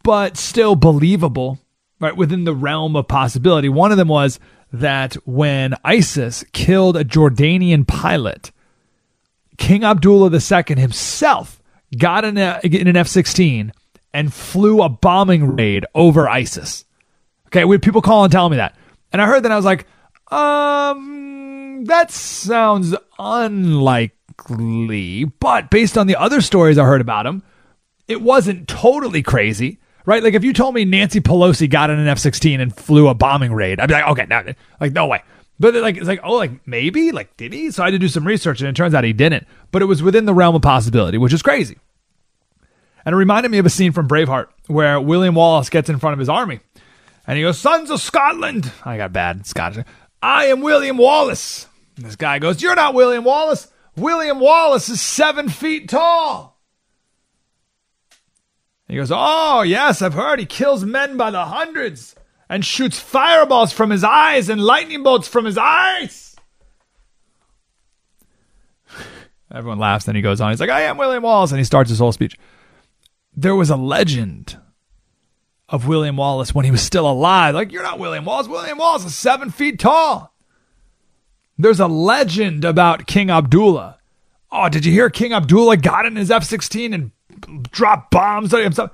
but 0.03 0.37
still 0.37 0.75
believable, 0.75 1.59
right 1.99 2.15
within 2.17 2.43
the 2.43 2.55
realm 2.55 2.95
of 2.95 3.07
possibility. 3.07 3.69
One 3.69 3.91
of 3.91 3.97
them 3.97 4.07
was 4.07 4.39
that 4.73 5.13
when 5.25 5.75
ISIS 5.83 6.43
killed 6.53 6.97
a 6.97 7.03
Jordanian 7.05 7.87
pilot, 7.87 8.51
King 9.57 9.83
Abdullah 9.83 10.31
II 10.31 10.75
himself 10.81 11.61
got 11.97 12.25
in, 12.25 12.37
a, 12.37 12.59
in 12.63 12.87
an 12.87 12.95
F-16 12.95 13.71
and 14.13 14.33
flew 14.33 14.81
a 14.81 14.89
bombing 14.89 15.55
raid 15.55 15.85
over 15.93 16.27
ISIS. 16.27 16.85
Okay, 17.47 17.65
we 17.65 17.75
had 17.75 17.81
people 17.83 18.01
calling 18.01 18.25
and 18.25 18.31
telling 18.31 18.51
me 18.51 18.57
that. 18.57 18.75
And 19.11 19.21
I 19.21 19.25
heard 19.25 19.43
that 19.43 19.51
I 19.51 19.55
was 19.55 19.65
like, 19.65 19.87
um, 20.31 21.83
that 21.85 22.11
sounds 22.11 22.95
unlikely. 23.19 25.25
But 25.25 25.69
based 25.69 25.97
on 25.97 26.07
the 26.07 26.15
other 26.15 26.41
stories 26.41 26.77
I 26.77 26.85
heard 26.85 27.01
about 27.01 27.25
him, 27.25 27.43
it 28.07 28.21
wasn't 28.21 28.67
totally 28.67 29.21
crazy, 29.21 29.79
right? 30.05 30.23
Like 30.23 30.33
if 30.33 30.43
you 30.43 30.53
told 30.53 30.75
me 30.75 30.85
Nancy 30.85 31.19
Pelosi 31.19 31.69
got 31.69 31.89
in 31.89 31.99
an 31.99 32.07
F 32.07 32.19
16 32.19 32.61
and 32.61 32.75
flew 32.75 33.07
a 33.07 33.13
bombing 33.13 33.53
raid, 33.53 33.79
I'd 33.79 33.87
be 33.87 33.93
like, 33.93 34.07
okay, 34.07 34.25
no, 34.29 34.53
like, 34.79 34.93
no 34.93 35.07
way. 35.07 35.23
But 35.59 35.75
like, 35.75 35.97
it's 35.97 36.07
like, 36.07 36.21
oh, 36.23 36.35
like 36.35 36.65
maybe, 36.65 37.11
like, 37.11 37.35
did 37.37 37.53
he? 37.53 37.69
So 37.71 37.83
I 37.83 37.87
had 37.87 37.91
to 37.91 37.99
do 37.99 38.07
some 38.07 38.25
research 38.25 38.61
and 38.61 38.69
it 38.69 38.75
turns 38.75 38.93
out 38.93 39.03
he 39.03 39.13
didn't. 39.13 39.45
But 39.71 39.81
it 39.81 39.85
was 39.85 40.01
within 40.01 40.25
the 40.25 40.33
realm 40.33 40.55
of 40.55 40.61
possibility, 40.61 41.17
which 41.17 41.33
is 41.33 41.41
crazy. 41.41 41.77
And 43.05 43.13
it 43.13 43.17
reminded 43.17 43.51
me 43.51 43.57
of 43.57 43.65
a 43.65 43.69
scene 43.69 43.91
from 43.91 44.07
Braveheart 44.07 44.47
where 44.67 44.99
William 44.99 45.35
Wallace 45.35 45.69
gets 45.69 45.89
in 45.89 45.99
front 45.99 46.13
of 46.13 46.19
his 46.19 46.29
army 46.29 46.59
and 47.31 47.37
he 47.37 47.43
goes, 47.43 47.57
Sons 47.57 47.89
of 47.89 48.01
Scotland. 48.01 48.73
I 48.83 48.97
got 48.97 49.13
bad 49.13 49.47
Scottish. 49.47 49.85
I 50.21 50.47
am 50.47 50.59
William 50.59 50.97
Wallace. 50.97 51.65
And 51.95 52.05
this 52.05 52.17
guy 52.17 52.39
goes, 52.39 52.61
You're 52.61 52.75
not 52.75 52.93
William 52.93 53.23
Wallace. 53.23 53.71
William 53.95 54.41
Wallace 54.41 54.89
is 54.89 54.99
seven 54.99 55.47
feet 55.47 55.87
tall. 55.87 56.59
He 58.89 58.97
goes, 58.97 59.13
Oh, 59.15 59.61
yes, 59.61 60.01
I've 60.01 60.13
heard 60.13 60.39
he 60.39 60.45
kills 60.45 60.83
men 60.83 61.15
by 61.15 61.31
the 61.31 61.45
hundreds 61.45 62.15
and 62.49 62.65
shoots 62.65 62.99
fireballs 62.99 63.71
from 63.71 63.91
his 63.91 64.03
eyes 64.03 64.49
and 64.49 64.61
lightning 64.61 65.01
bolts 65.01 65.29
from 65.29 65.45
his 65.45 65.57
eyes. 65.57 66.35
Everyone 69.53 69.79
laughs. 69.79 70.03
Then 70.03 70.17
he 70.17 70.21
goes 70.21 70.41
on. 70.41 70.51
He's 70.51 70.59
like, 70.59 70.69
I 70.69 70.81
am 70.81 70.97
William 70.97 71.23
Wallace. 71.23 71.51
And 71.51 71.59
he 71.59 71.63
starts 71.63 71.89
his 71.89 71.99
whole 71.99 72.11
speech. 72.11 72.37
There 73.33 73.55
was 73.55 73.69
a 73.69 73.77
legend 73.77 74.57
of 75.71 75.87
William 75.87 76.17
Wallace 76.17 76.53
when 76.53 76.65
he 76.65 76.71
was 76.71 76.81
still 76.81 77.09
alive. 77.09 77.55
Like, 77.55 77.71
you're 77.71 77.81
not 77.81 77.97
William 77.97 78.25
Wallace. 78.25 78.47
William 78.47 78.77
Wallace 78.77 79.05
is 79.05 79.15
seven 79.15 79.49
feet 79.49 79.79
tall. 79.79 80.35
There's 81.57 81.79
a 81.79 81.87
legend 81.87 82.65
about 82.65 83.07
King 83.07 83.29
Abdullah. 83.29 83.97
Oh, 84.51 84.67
did 84.67 84.85
you 84.85 84.91
hear 84.91 85.09
King 85.09 85.31
Abdullah 85.31 85.77
got 85.77 86.05
in 86.05 86.17
his 86.17 86.29
F 86.29 86.43
16 86.43 86.93
and 86.93 87.11
dropped 87.71 88.11
bombs 88.11 88.53
on 88.53 88.61
himself? 88.61 88.91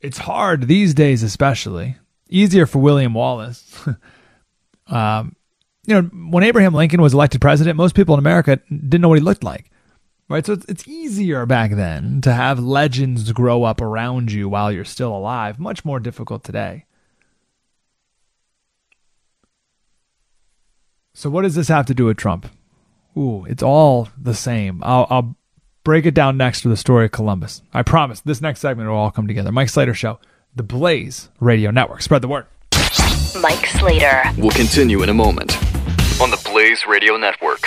It's 0.00 0.18
hard 0.18 0.68
these 0.68 0.94
days, 0.94 1.24
especially. 1.24 1.96
Easier 2.28 2.66
for 2.66 2.78
William 2.78 3.14
Wallace. 3.14 3.84
um, 4.86 5.34
you 5.86 5.94
know, 5.94 6.02
when 6.30 6.44
Abraham 6.44 6.74
Lincoln 6.74 7.02
was 7.02 7.14
elected 7.14 7.40
president, 7.40 7.76
most 7.76 7.96
people 7.96 8.14
in 8.14 8.20
America 8.20 8.60
didn't 8.68 9.00
know 9.00 9.08
what 9.08 9.18
he 9.18 9.24
looked 9.24 9.42
like. 9.42 9.70
Right? 10.28 10.44
So 10.44 10.54
it's, 10.54 10.64
it's 10.66 10.88
easier 10.88 11.46
back 11.46 11.72
then 11.72 12.20
to 12.22 12.32
have 12.32 12.58
legends 12.58 13.32
grow 13.32 13.64
up 13.64 13.80
around 13.80 14.32
you 14.32 14.48
while 14.48 14.72
you're 14.72 14.84
still 14.84 15.14
alive. 15.14 15.58
Much 15.58 15.84
more 15.84 16.00
difficult 16.00 16.44
today. 16.44 16.84
So 21.14 21.30
what 21.30 21.42
does 21.42 21.54
this 21.54 21.68
have 21.68 21.86
to 21.86 21.94
do 21.94 22.04
with 22.04 22.18
Trump? 22.18 22.46
Ooh, 23.16 23.46
it's 23.46 23.62
all 23.62 24.08
the 24.20 24.34
same. 24.34 24.82
I'll, 24.84 25.06
I'll 25.08 25.36
break 25.82 26.04
it 26.04 26.12
down 26.12 26.36
next 26.36 26.64
with 26.64 26.72
the 26.72 26.76
story 26.76 27.06
of 27.06 27.12
Columbus. 27.12 27.62
I 27.72 27.82
promise 27.82 28.20
this 28.20 28.42
next 28.42 28.60
segment 28.60 28.90
will 28.90 28.96
all 28.96 29.10
come 29.10 29.26
together. 29.26 29.50
Mike 29.50 29.70
Slater 29.70 29.94
Show, 29.94 30.18
the 30.54 30.62
Blaze 30.62 31.30
Radio 31.40 31.70
Network. 31.70 32.02
Spread 32.02 32.20
the 32.20 32.28
word. 32.28 32.44
Mike 33.40 33.66
Slater. 33.66 34.24
We'll 34.36 34.50
continue 34.50 35.02
in 35.02 35.08
a 35.08 35.14
moment 35.14 35.56
on 36.20 36.30
the 36.30 36.42
Blaze 36.44 36.86
Radio 36.86 37.16
Network. 37.16 37.66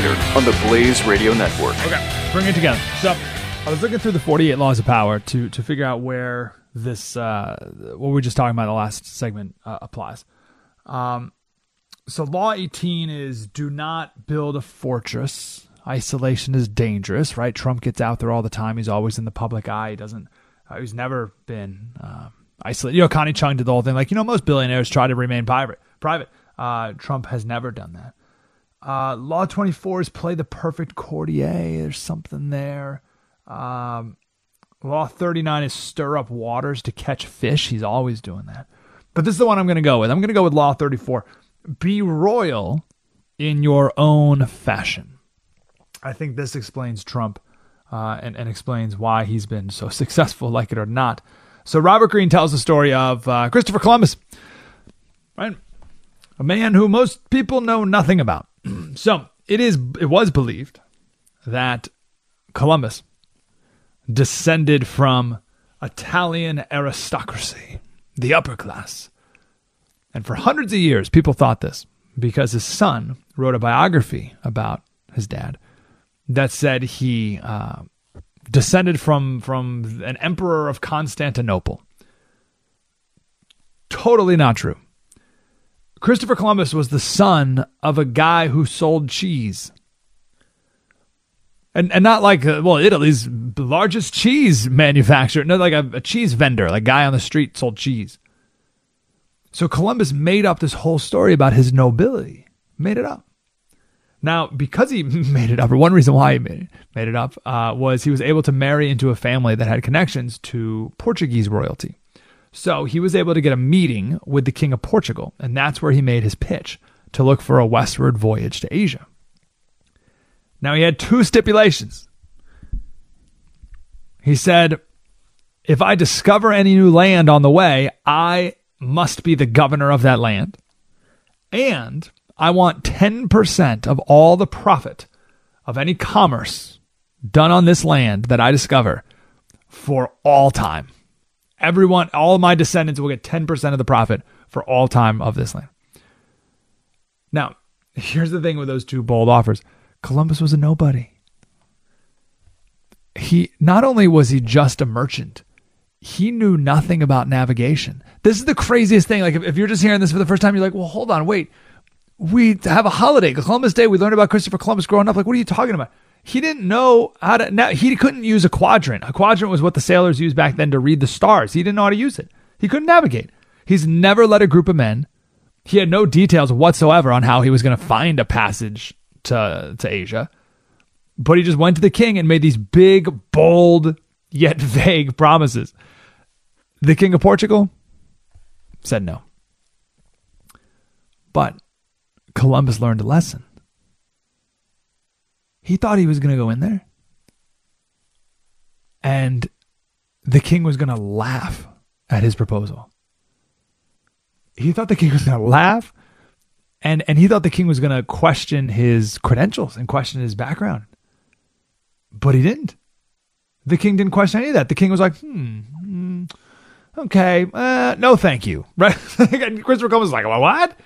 On 0.00 0.44
the 0.46 0.58
Blaze 0.66 1.04
Radio 1.04 1.34
Network. 1.34 1.74
Okay, 1.84 2.30
bring 2.32 2.46
it 2.46 2.54
together. 2.54 2.80
So, 3.02 3.14
I 3.66 3.70
was 3.70 3.82
looking 3.82 3.98
through 3.98 4.12
the 4.12 4.18
48 4.18 4.56
laws 4.56 4.78
of 4.78 4.86
power 4.86 5.18
to 5.18 5.50
to 5.50 5.62
figure 5.62 5.84
out 5.84 6.00
where 6.00 6.56
this 6.74 7.18
uh, 7.18 7.70
what 7.96 8.08
we 8.08 8.12
were 8.12 8.22
just 8.22 8.34
talking 8.34 8.52
about 8.52 8.62
in 8.62 8.68
the 8.68 8.74
last 8.74 9.04
segment 9.04 9.56
uh, 9.66 9.78
applies. 9.82 10.24
Um, 10.86 11.32
so, 12.08 12.24
law 12.24 12.52
18 12.52 13.10
is 13.10 13.46
do 13.46 13.68
not 13.68 14.26
build 14.26 14.56
a 14.56 14.62
fortress. 14.62 15.68
Isolation 15.86 16.54
is 16.54 16.66
dangerous, 16.66 17.36
right? 17.36 17.54
Trump 17.54 17.82
gets 17.82 18.00
out 18.00 18.20
there 18.20 18.30
all 18.30 18.40
the 18.40 18.48
time. 18.48 18.78
He's 18.78 18.88
always 18.88 19.18
in 19.18 19.26
the 19.26 19.30
public 19.30 19.68
eye. 19.68 19.90
He 19.90 19.96
doesn't. 19.96 20.28
Uh, 20.70 20.80
he's 20.80 20.94
never 20.94 21.34
been 21.44 21.90
uh, 22.02 22.30
isolated. 22.62 22.96
You 22.96 23.02
know, 23.02 23.08
Connie 23.08 23.34
Chung 23.34 23.58
did 23.58 23.66
the 23.66 23.72
whole 23.72 23.82
thing. 23.82 23.94
Like 23.94 24.10
you 24.10 24.14
know, 24.14 24.24
most 24.24 24.46
billionaires 24.46 24.88
try 24.88 25.08
to 25.08 25.14
remain 25.14 25.44
private. 25.44 25.78
Private. 26.00 26.30
Uh, 26.58 26.94
Trump 26.94 27.26
has 27.26 27.44
never 27.44 27.70
done 27.70 27.92
that. 27.92 28.14
Uh, 28.86 29.14
Law 29.16 29.44
24 29.44 30.02
is 30.02 30.08
play 30.08 30.34
the 30.34 30.44
perfect 30.44 30.94
courtier. 30.94 31.52
There's 31.82 31.98
something 31.98 32.50
there. 32.50 33.02
Um, 33.46 34.16
Law 34.82 35.06
39 35.06 35.64
is 35.64 35.72
stir 35.72 36.16
up 36.16 36.30
waters 36.30 36.80
to 36.82 36.92
catch 36.92 37.26
fish. 37.26 37.68
He's 37.68 37.82
always 37.82 38.20
doing 38.20 38.46
that. 38.46 38.66
But 39.12 39.24
this 39.24 39.34
is 39.34 39.38
the 39.38 39.46
one 39.46 39.58
I'm 39.58 39.66
going 39.66 39.76
to 39.76 39.82
go 39.82 39.98
with. 40.00 40.10
I'm 40.10 40.20
going 40.20 40.28
to 40.28 40.34
go 40.34 40.42
with 40.42 40.54
Law 40.54 40.72
34. 40.72 41.26
Be 41.78 42.00
royal 42.00 42.84
in 43.38 43.62
your 43.62 43.92
own 43.98 44.46
fashion. 44.46 45.18
I 46.02 46.14
think 46.14 46.36
this 46.36 46.56
explains 46.56 47.04
Trump 47.04 47.38
uh, 47.92 48.18
and, 48.22 48.36
and 48.36 48.48
explains 48.48 48.96
why 48.96 49.24
he's 49.24 49.46
been 49.46 49.68
so 49.68 49.88
successful, 49.90 50.48
like 50.48 50.72
it 50.72 50.78
or 50.78 50.86
not. 50.86 51.20
So 51.64 51.78
Robert 51.78 52.10
Greene 52.10 52.30
tells 52.30 52.52
the 52.52 52.58
story 52.58 52.92
of 52.92 53.28
uh, 53.28 53.50
Christopher 53.50 53.78
Columbus, 53.78 54.16
right? 55.36 55.56
A 56.38 56.44
man 56.44 56.72
who 56.72 56.88
most 56.88 57.28
people 57.28 57.60
know 57.60 57.84
nothing 57.84 58.18
about. 58.18 58.46
So 58.94 59.26
it 59.46 59.60
is 59.60 59.78
it 60.00 60.06
was 60.06 60.30
believed 60.30 60.80
that 61.46 61.88
Columbus 62.54 63.02
descended 64.12 64.86
from 64.86 65.38
Italian 65.82 66.64
aristocracy, 66.70 67.80
the 68.16 68.34
upper 68.34 68.56
class. 68.56 69.10
And 70.12 70.26
for 70.26 70.34
hundreds 70.34 70.72
of 70.72 70.78
years, 70.78 71.08
people 71.08 71.32
thought 71.32 71.60
this 71.60 71.86
because 72.18 72.52
his 72.52 72.64
son 72.64 73.16
wrote 73.36 73.54
a 73.54 73.60
biography 73.60 74.34
about 74.44 74.82
his 75.14 75.26
dad 75.26 75.58
that 76.28 76.50
said 76.50 76.82
he 76.82 77.40
uh, 77.42 77.82
descended 78.50 79.00
from 79.00 79.40
from 79.40 80.02
an 80.04 80.16
emperor 80.18 80.68
of 80.68 80.80
Constantinople. 80.80 81.82
Totally 83.88 84.36
not 84.36 84.56
true. 84.56 84.76
Christopher 86.00 86.34
Columbus 86.34 86.72
was 86.72 86.88
the 86.88 86.98
son 86.98 87.66
of 87.82 87.98
a 87.98 88.06
guy 88.06 88.48
who 88.48 88.64
sold 88.64 89.10
cheese. 89.10 89.70
And, 91.74 91.92
and 91.92 92.02
not 92.02 92.22
like, 92.22 92.44
uh, 92.44 92.62
well, 92.64 92.78
Italy's 92.78 93.28
largest 93.56 94.12
cheese 94.12 94.68
manufacturer, 94.68 95.44
not 95.44 95.60
like 95.60 95.72
a, 95.72 95.88
a 95.92 96.00
cheese 96.00 96.32
vendor, 96.32 96.68
like 96.68 96.84
guy 96.84 97.04
on 97.04 97.12
the 97.12 97.20
street 97.20 97.56
sold 97.56 97.76
cheese. 97.76 98.18
So 99.52 99.68
Columbus 99.68 100.12
made 100.12 100.46
up 100.46 100.58
this 100.58 100.72
whole 100.72 100.98
story 100.98 101.32
about 101.32 101.52
his 101.52 101.72
nobility, 101.72 102.46
made 102.78 102.98
it 102.98 103.04
up. 103.04 103.26
Now, 104.22 104.48
because 104.48 104.90
he 104.90 105.02
made 105.02 105.50
it 105.50 105.60
up, 105.60 105.70
or 105.70 105.76
one 105.76 105.92
reason 105.92 106.14
why 106.14 106.32
he 106.32 106.38
made 106.38 106.62
it, 106.62 106.68
made 106.94 107.08
it 107.08 107.16
up, 107.16 107.36
uh, 107.44 107.74
was 107.76 108.04
he 108.04 108.10
was 108.10 108.20
able 108.20 108.42
to 108.42 108.52
marry 108.52 108.90
into 108.90 109.10
a 109.10 109.16
family 109.16 109.54
that 109.54 109.68
had 109.68 109.82
connections 109.82 110.38
to 110.38 110.92
Portuguese 110.98 111.48
royalty. 111.48 111.99
So 112.52 112.84
he 112.84 112.98
was 113.00 113.14
able 113.14 113.34
to 113.34 113.40
get 113.40 113.52
a 113.52 113.56
meeting 113.56 114.18
with 114.26 114.44
the 114.44 114.52
King 114.52 114.72
of 114.72 114.82
Portugal, 114.82 115.34
and 115.38 115.56
that's 115.56 115.80
where 115.80 115.92
he 115.92 116.02
made 116.02 116.22
his 116.22 116.34
pitch 116.34 116.80
to 117.12 117.22
look 117.22 117.40
for 117.40 117.58
a 117.58 117.66
westward 117.66 118.18
voyage 118.18 118.60
to 118.60 118.74
Asia. 118.74 119.06
Now 120.60 120.74
he 120.74 120.82
had 120.82 120.98
two 120.98 121.24
stipulations. 121.24 122.08
He 124.22 124.34
said, 124.34 124.80
If 125.64 125.80
I 125.80 125.94
discover 125.94 126.52
any 126.52 126.74
new 126.74 126.90
land 126.90 127.30
on 127.30 127.42
the 127.42 127.50
way, 127.50 127.90
I 128.04 128.54
must 128.78 129.22
be 129.22 129.34
the 129.34 129.46
governor 129.46 129.90
of 129.90 130.02
that 130.02 130.18
land. 130.18 130.58
And 131.52 132.08
I 132.36 132.50
want 132.50 132.84
10% 132.84 133.86
of 133.86 133.98
all 134.00 134.36
the 134.36 134.46
profit 134.46 135.06
of 135.66 135.78
any 135.78 135.94
commerce 135.94 136.78
done 137.28 137.50
on 137.50 137.64
this 137.64 137.84
land 137.84 138.26
that 138.26 138.40
I 138.40 138.50
discover 138.50 139.04
for 139.68 140.12
all 140.24 140.50
time. 140.50 140.88
Everyone, 141.60 142.08
all 142.14 142.38
my 142.38 142.54
descendants 142.54 142.98
will 142.98 143.08
get 143.08 143.22
10% 143.22 143.72
of 143.72 143.78
the 143.78 143.84
profit 143.84 144.22
for 144.48 144.64
all 144.64 144.88
time 144.88 145.20
of 145.20 145.34
this 145.34 145.54
land. 145.54 145.68
Now, 147.32 147.56
here's 147.92 148.30
the 148.30 148.40
thing 148.40 148.56
with 148.56 148.68
those 148.68 148.84
two 148.84 149.02
bold 149.02 149.28
offers 149.28 149.62
Columbus 150.02 150.40
was 150.40 150.52
a 150.52 150.56
nobody. 150.56 151.10
He 153.14 153.52
not 153.60 153.84
only 153.84 154.08
was 154.08 154.30
he 154.30 154.40
just 154.40 154.80
a 154.80 154.86
merchant, 154.86 155.42
he 156.00 156.30
knew 156.30 156.56
nothing 156.56 157.02
about 157.02 157.28
navigation. 157.28 158.02
This 158.22 158.38
is 158.38 158.46
the 158.46 158.54
craziest 158.54 159.06
thing. 159.06 159.20
Like, 159.20 159.34
if, 159.34 159.42
if 159.42 159.56
you're 159.56 159.66
just 159.66 159.82
hearing 159.82 160.00
this 160.00 160.12
for 160.12 160.18
the 160.18 160.26
first 160.26 160.40
time, 160.40 160.54
you're 160.54 160.64
like, 160.64 160.74
well, 160.74 160.88
hold 160.88 161.10
on, 161.10 161.26
wait. 161.26 161.50
We 162.16 162.58
have 162.64 162.86
a 162.86 162.90
holiday, 162.90 163.32
Columbus 163.34 163.74
Day. 163.74 163.86
We 163.86 163.98
learned 163.98 164.14
about 164.14 164.30
Christopher 164.30 164.58
Columbus 164.58 164.86
growing 164.86 165.08
up. 165.08 165.16
Like, 165.16 165.26
what 165.26 165.34
are 165.34 165.38
you 165.38 165.44
talking 165.44 165.74
about? 165.74 165.90
He 166.22 166.40
didn't 166.40 166.66
know 166.66 167.12
how 167.20 167.38
to 167.38 167.50
now 167.50 167.70
he 167.70 167.96
couldn't 167.96 168.24
use 168.24 168.44
a 168.44 168.48
quadrant. 168.48 169.04
A 169.04 169.12
quadrant 169.12 169.50
was 169.50 169.62
what 169.62 169.74
the 169.74 169.80
sailors 169.80 170.20
used 170.20 170.36
back 170.36 170.56
then 170.56 170.70
to 170.70 170.78
read 170.78 171.00
the 171.00 171.06
stars. 171.06 171.52
He 171.52 171.62
didn't 171.62 171.76
know 171.76 171.84
how 171.84 171.90
to 171.90 171.96
use 171.96 172.18
it. 172.18 172.30
He 172.58 172.68
couldn't 172.68 172.86
navigate. 172.86 173.30
He's 173.64 173.86
never 173.86 174.26
led 174.26 174.42
a 174.42 174.46
group 174.46 174.68
of 174.68 174.76
men 174.76 175.06
he 175.64 175.78
had 175.78 175.90
no 175.90 176.06
details 176.06 176.52
whatsoever 176.52 177.12
on 177.12 177.22
how 177.22 177.42
he 177.42 177.50
was 177.50 177.62
going 177.62 177.76
to 177.76 177.84
find 177.84 178.18
a 178.18 178.24
passage 178.24 178.94
to 179.24 179.76
to 179.78 179.88
asia. 179.92 180.30
But 181.18 181.36
he 181.36 181.44
just 181.44 181.58
went 181.58 181.76
to 181.76 181.82
the 181.82 181.90
king 181.90 182.18
and 182.18 182.26
made 182.26 182.42
these 182.42 182.56
big 182.56 183.08
bold 183.30 183.98
yet 184.30 184.56
vague 184.60 185.16
promises. 185.16 185.74
The 186.80 186.94
king 186.94 187.14
of 187.14 187.20
portugal 187.20 187.70
said 188.82 189.02
no. 189.02 189.22
But 191.32 191.56
columbus 192.34 192.80
learned 192.80 193.00
a 193.00 193.04
lesson 193.04 193.44
he 195.70 195.76
thought 195.76 195.98
he 195.98 196.06
was 196.08 196.18
going 196.18 196.32
to 196.32 196.36
go 196.36 196.50
in 196.50 196.58
there. 196.58 196.84
And 199.04 199.48
the 200.24 200.40
king 200.40 200.64
was 200.64 200.76
going 200.76 200.88
to 200.88 201.00
laugh 201.00 201.64
at 202.08 202.24
his 202.24 202.34
proposal. 202.34 202.90
He 204.56 204.72
thought 204.72 204.88
the 204.88 204.96
king 204.96 205.12
was 205.12 205.22
going 205.24 205.38
to 205.38 205.44
laugh 205.44 205.92
and 206.82 207.04
and 207.06 207.18
he 207.18 207.28
thought 207.28 207.44
the 207.44 207.50
king 207.50 207.68
was 207.68 207.78
going 207.78 207.96
to 207.96 208.02
question 208.02 208.68
his 208.68 209.16
credentials 209.18 209.76
and 209.76 209.86
question 209.86 210.20
his 210.20 210.34
background. 210.34 210.86
But 212.10 212.34
he 212.34 212.42
didn't. 212.42 212.74
The 213.64 213.76
king 213.76 213.96
didn't 213.96 214.12
question 214.12 214.40
any 214.40 214.48
of 214.48 214.54
that. 214.54 214.70
The 214.70 214.74
king 214.74 214.90
was 214.90 214.98
like, 214.98 215.18
"Hmm, 215.18 215.60
hmm 215.60 216.24
okay, 216.98 217.46
uh, 217.54 217.94
no, 217.96 218.16
thank 218.16 218.44
you." 218.44 218.66
Right? 218.76 218.94
Christopher 219.16 219.88
Columbus 219.88 220.10
was 220.10 220.12
like, 220.12 220.26
"What?" 220.26 220.76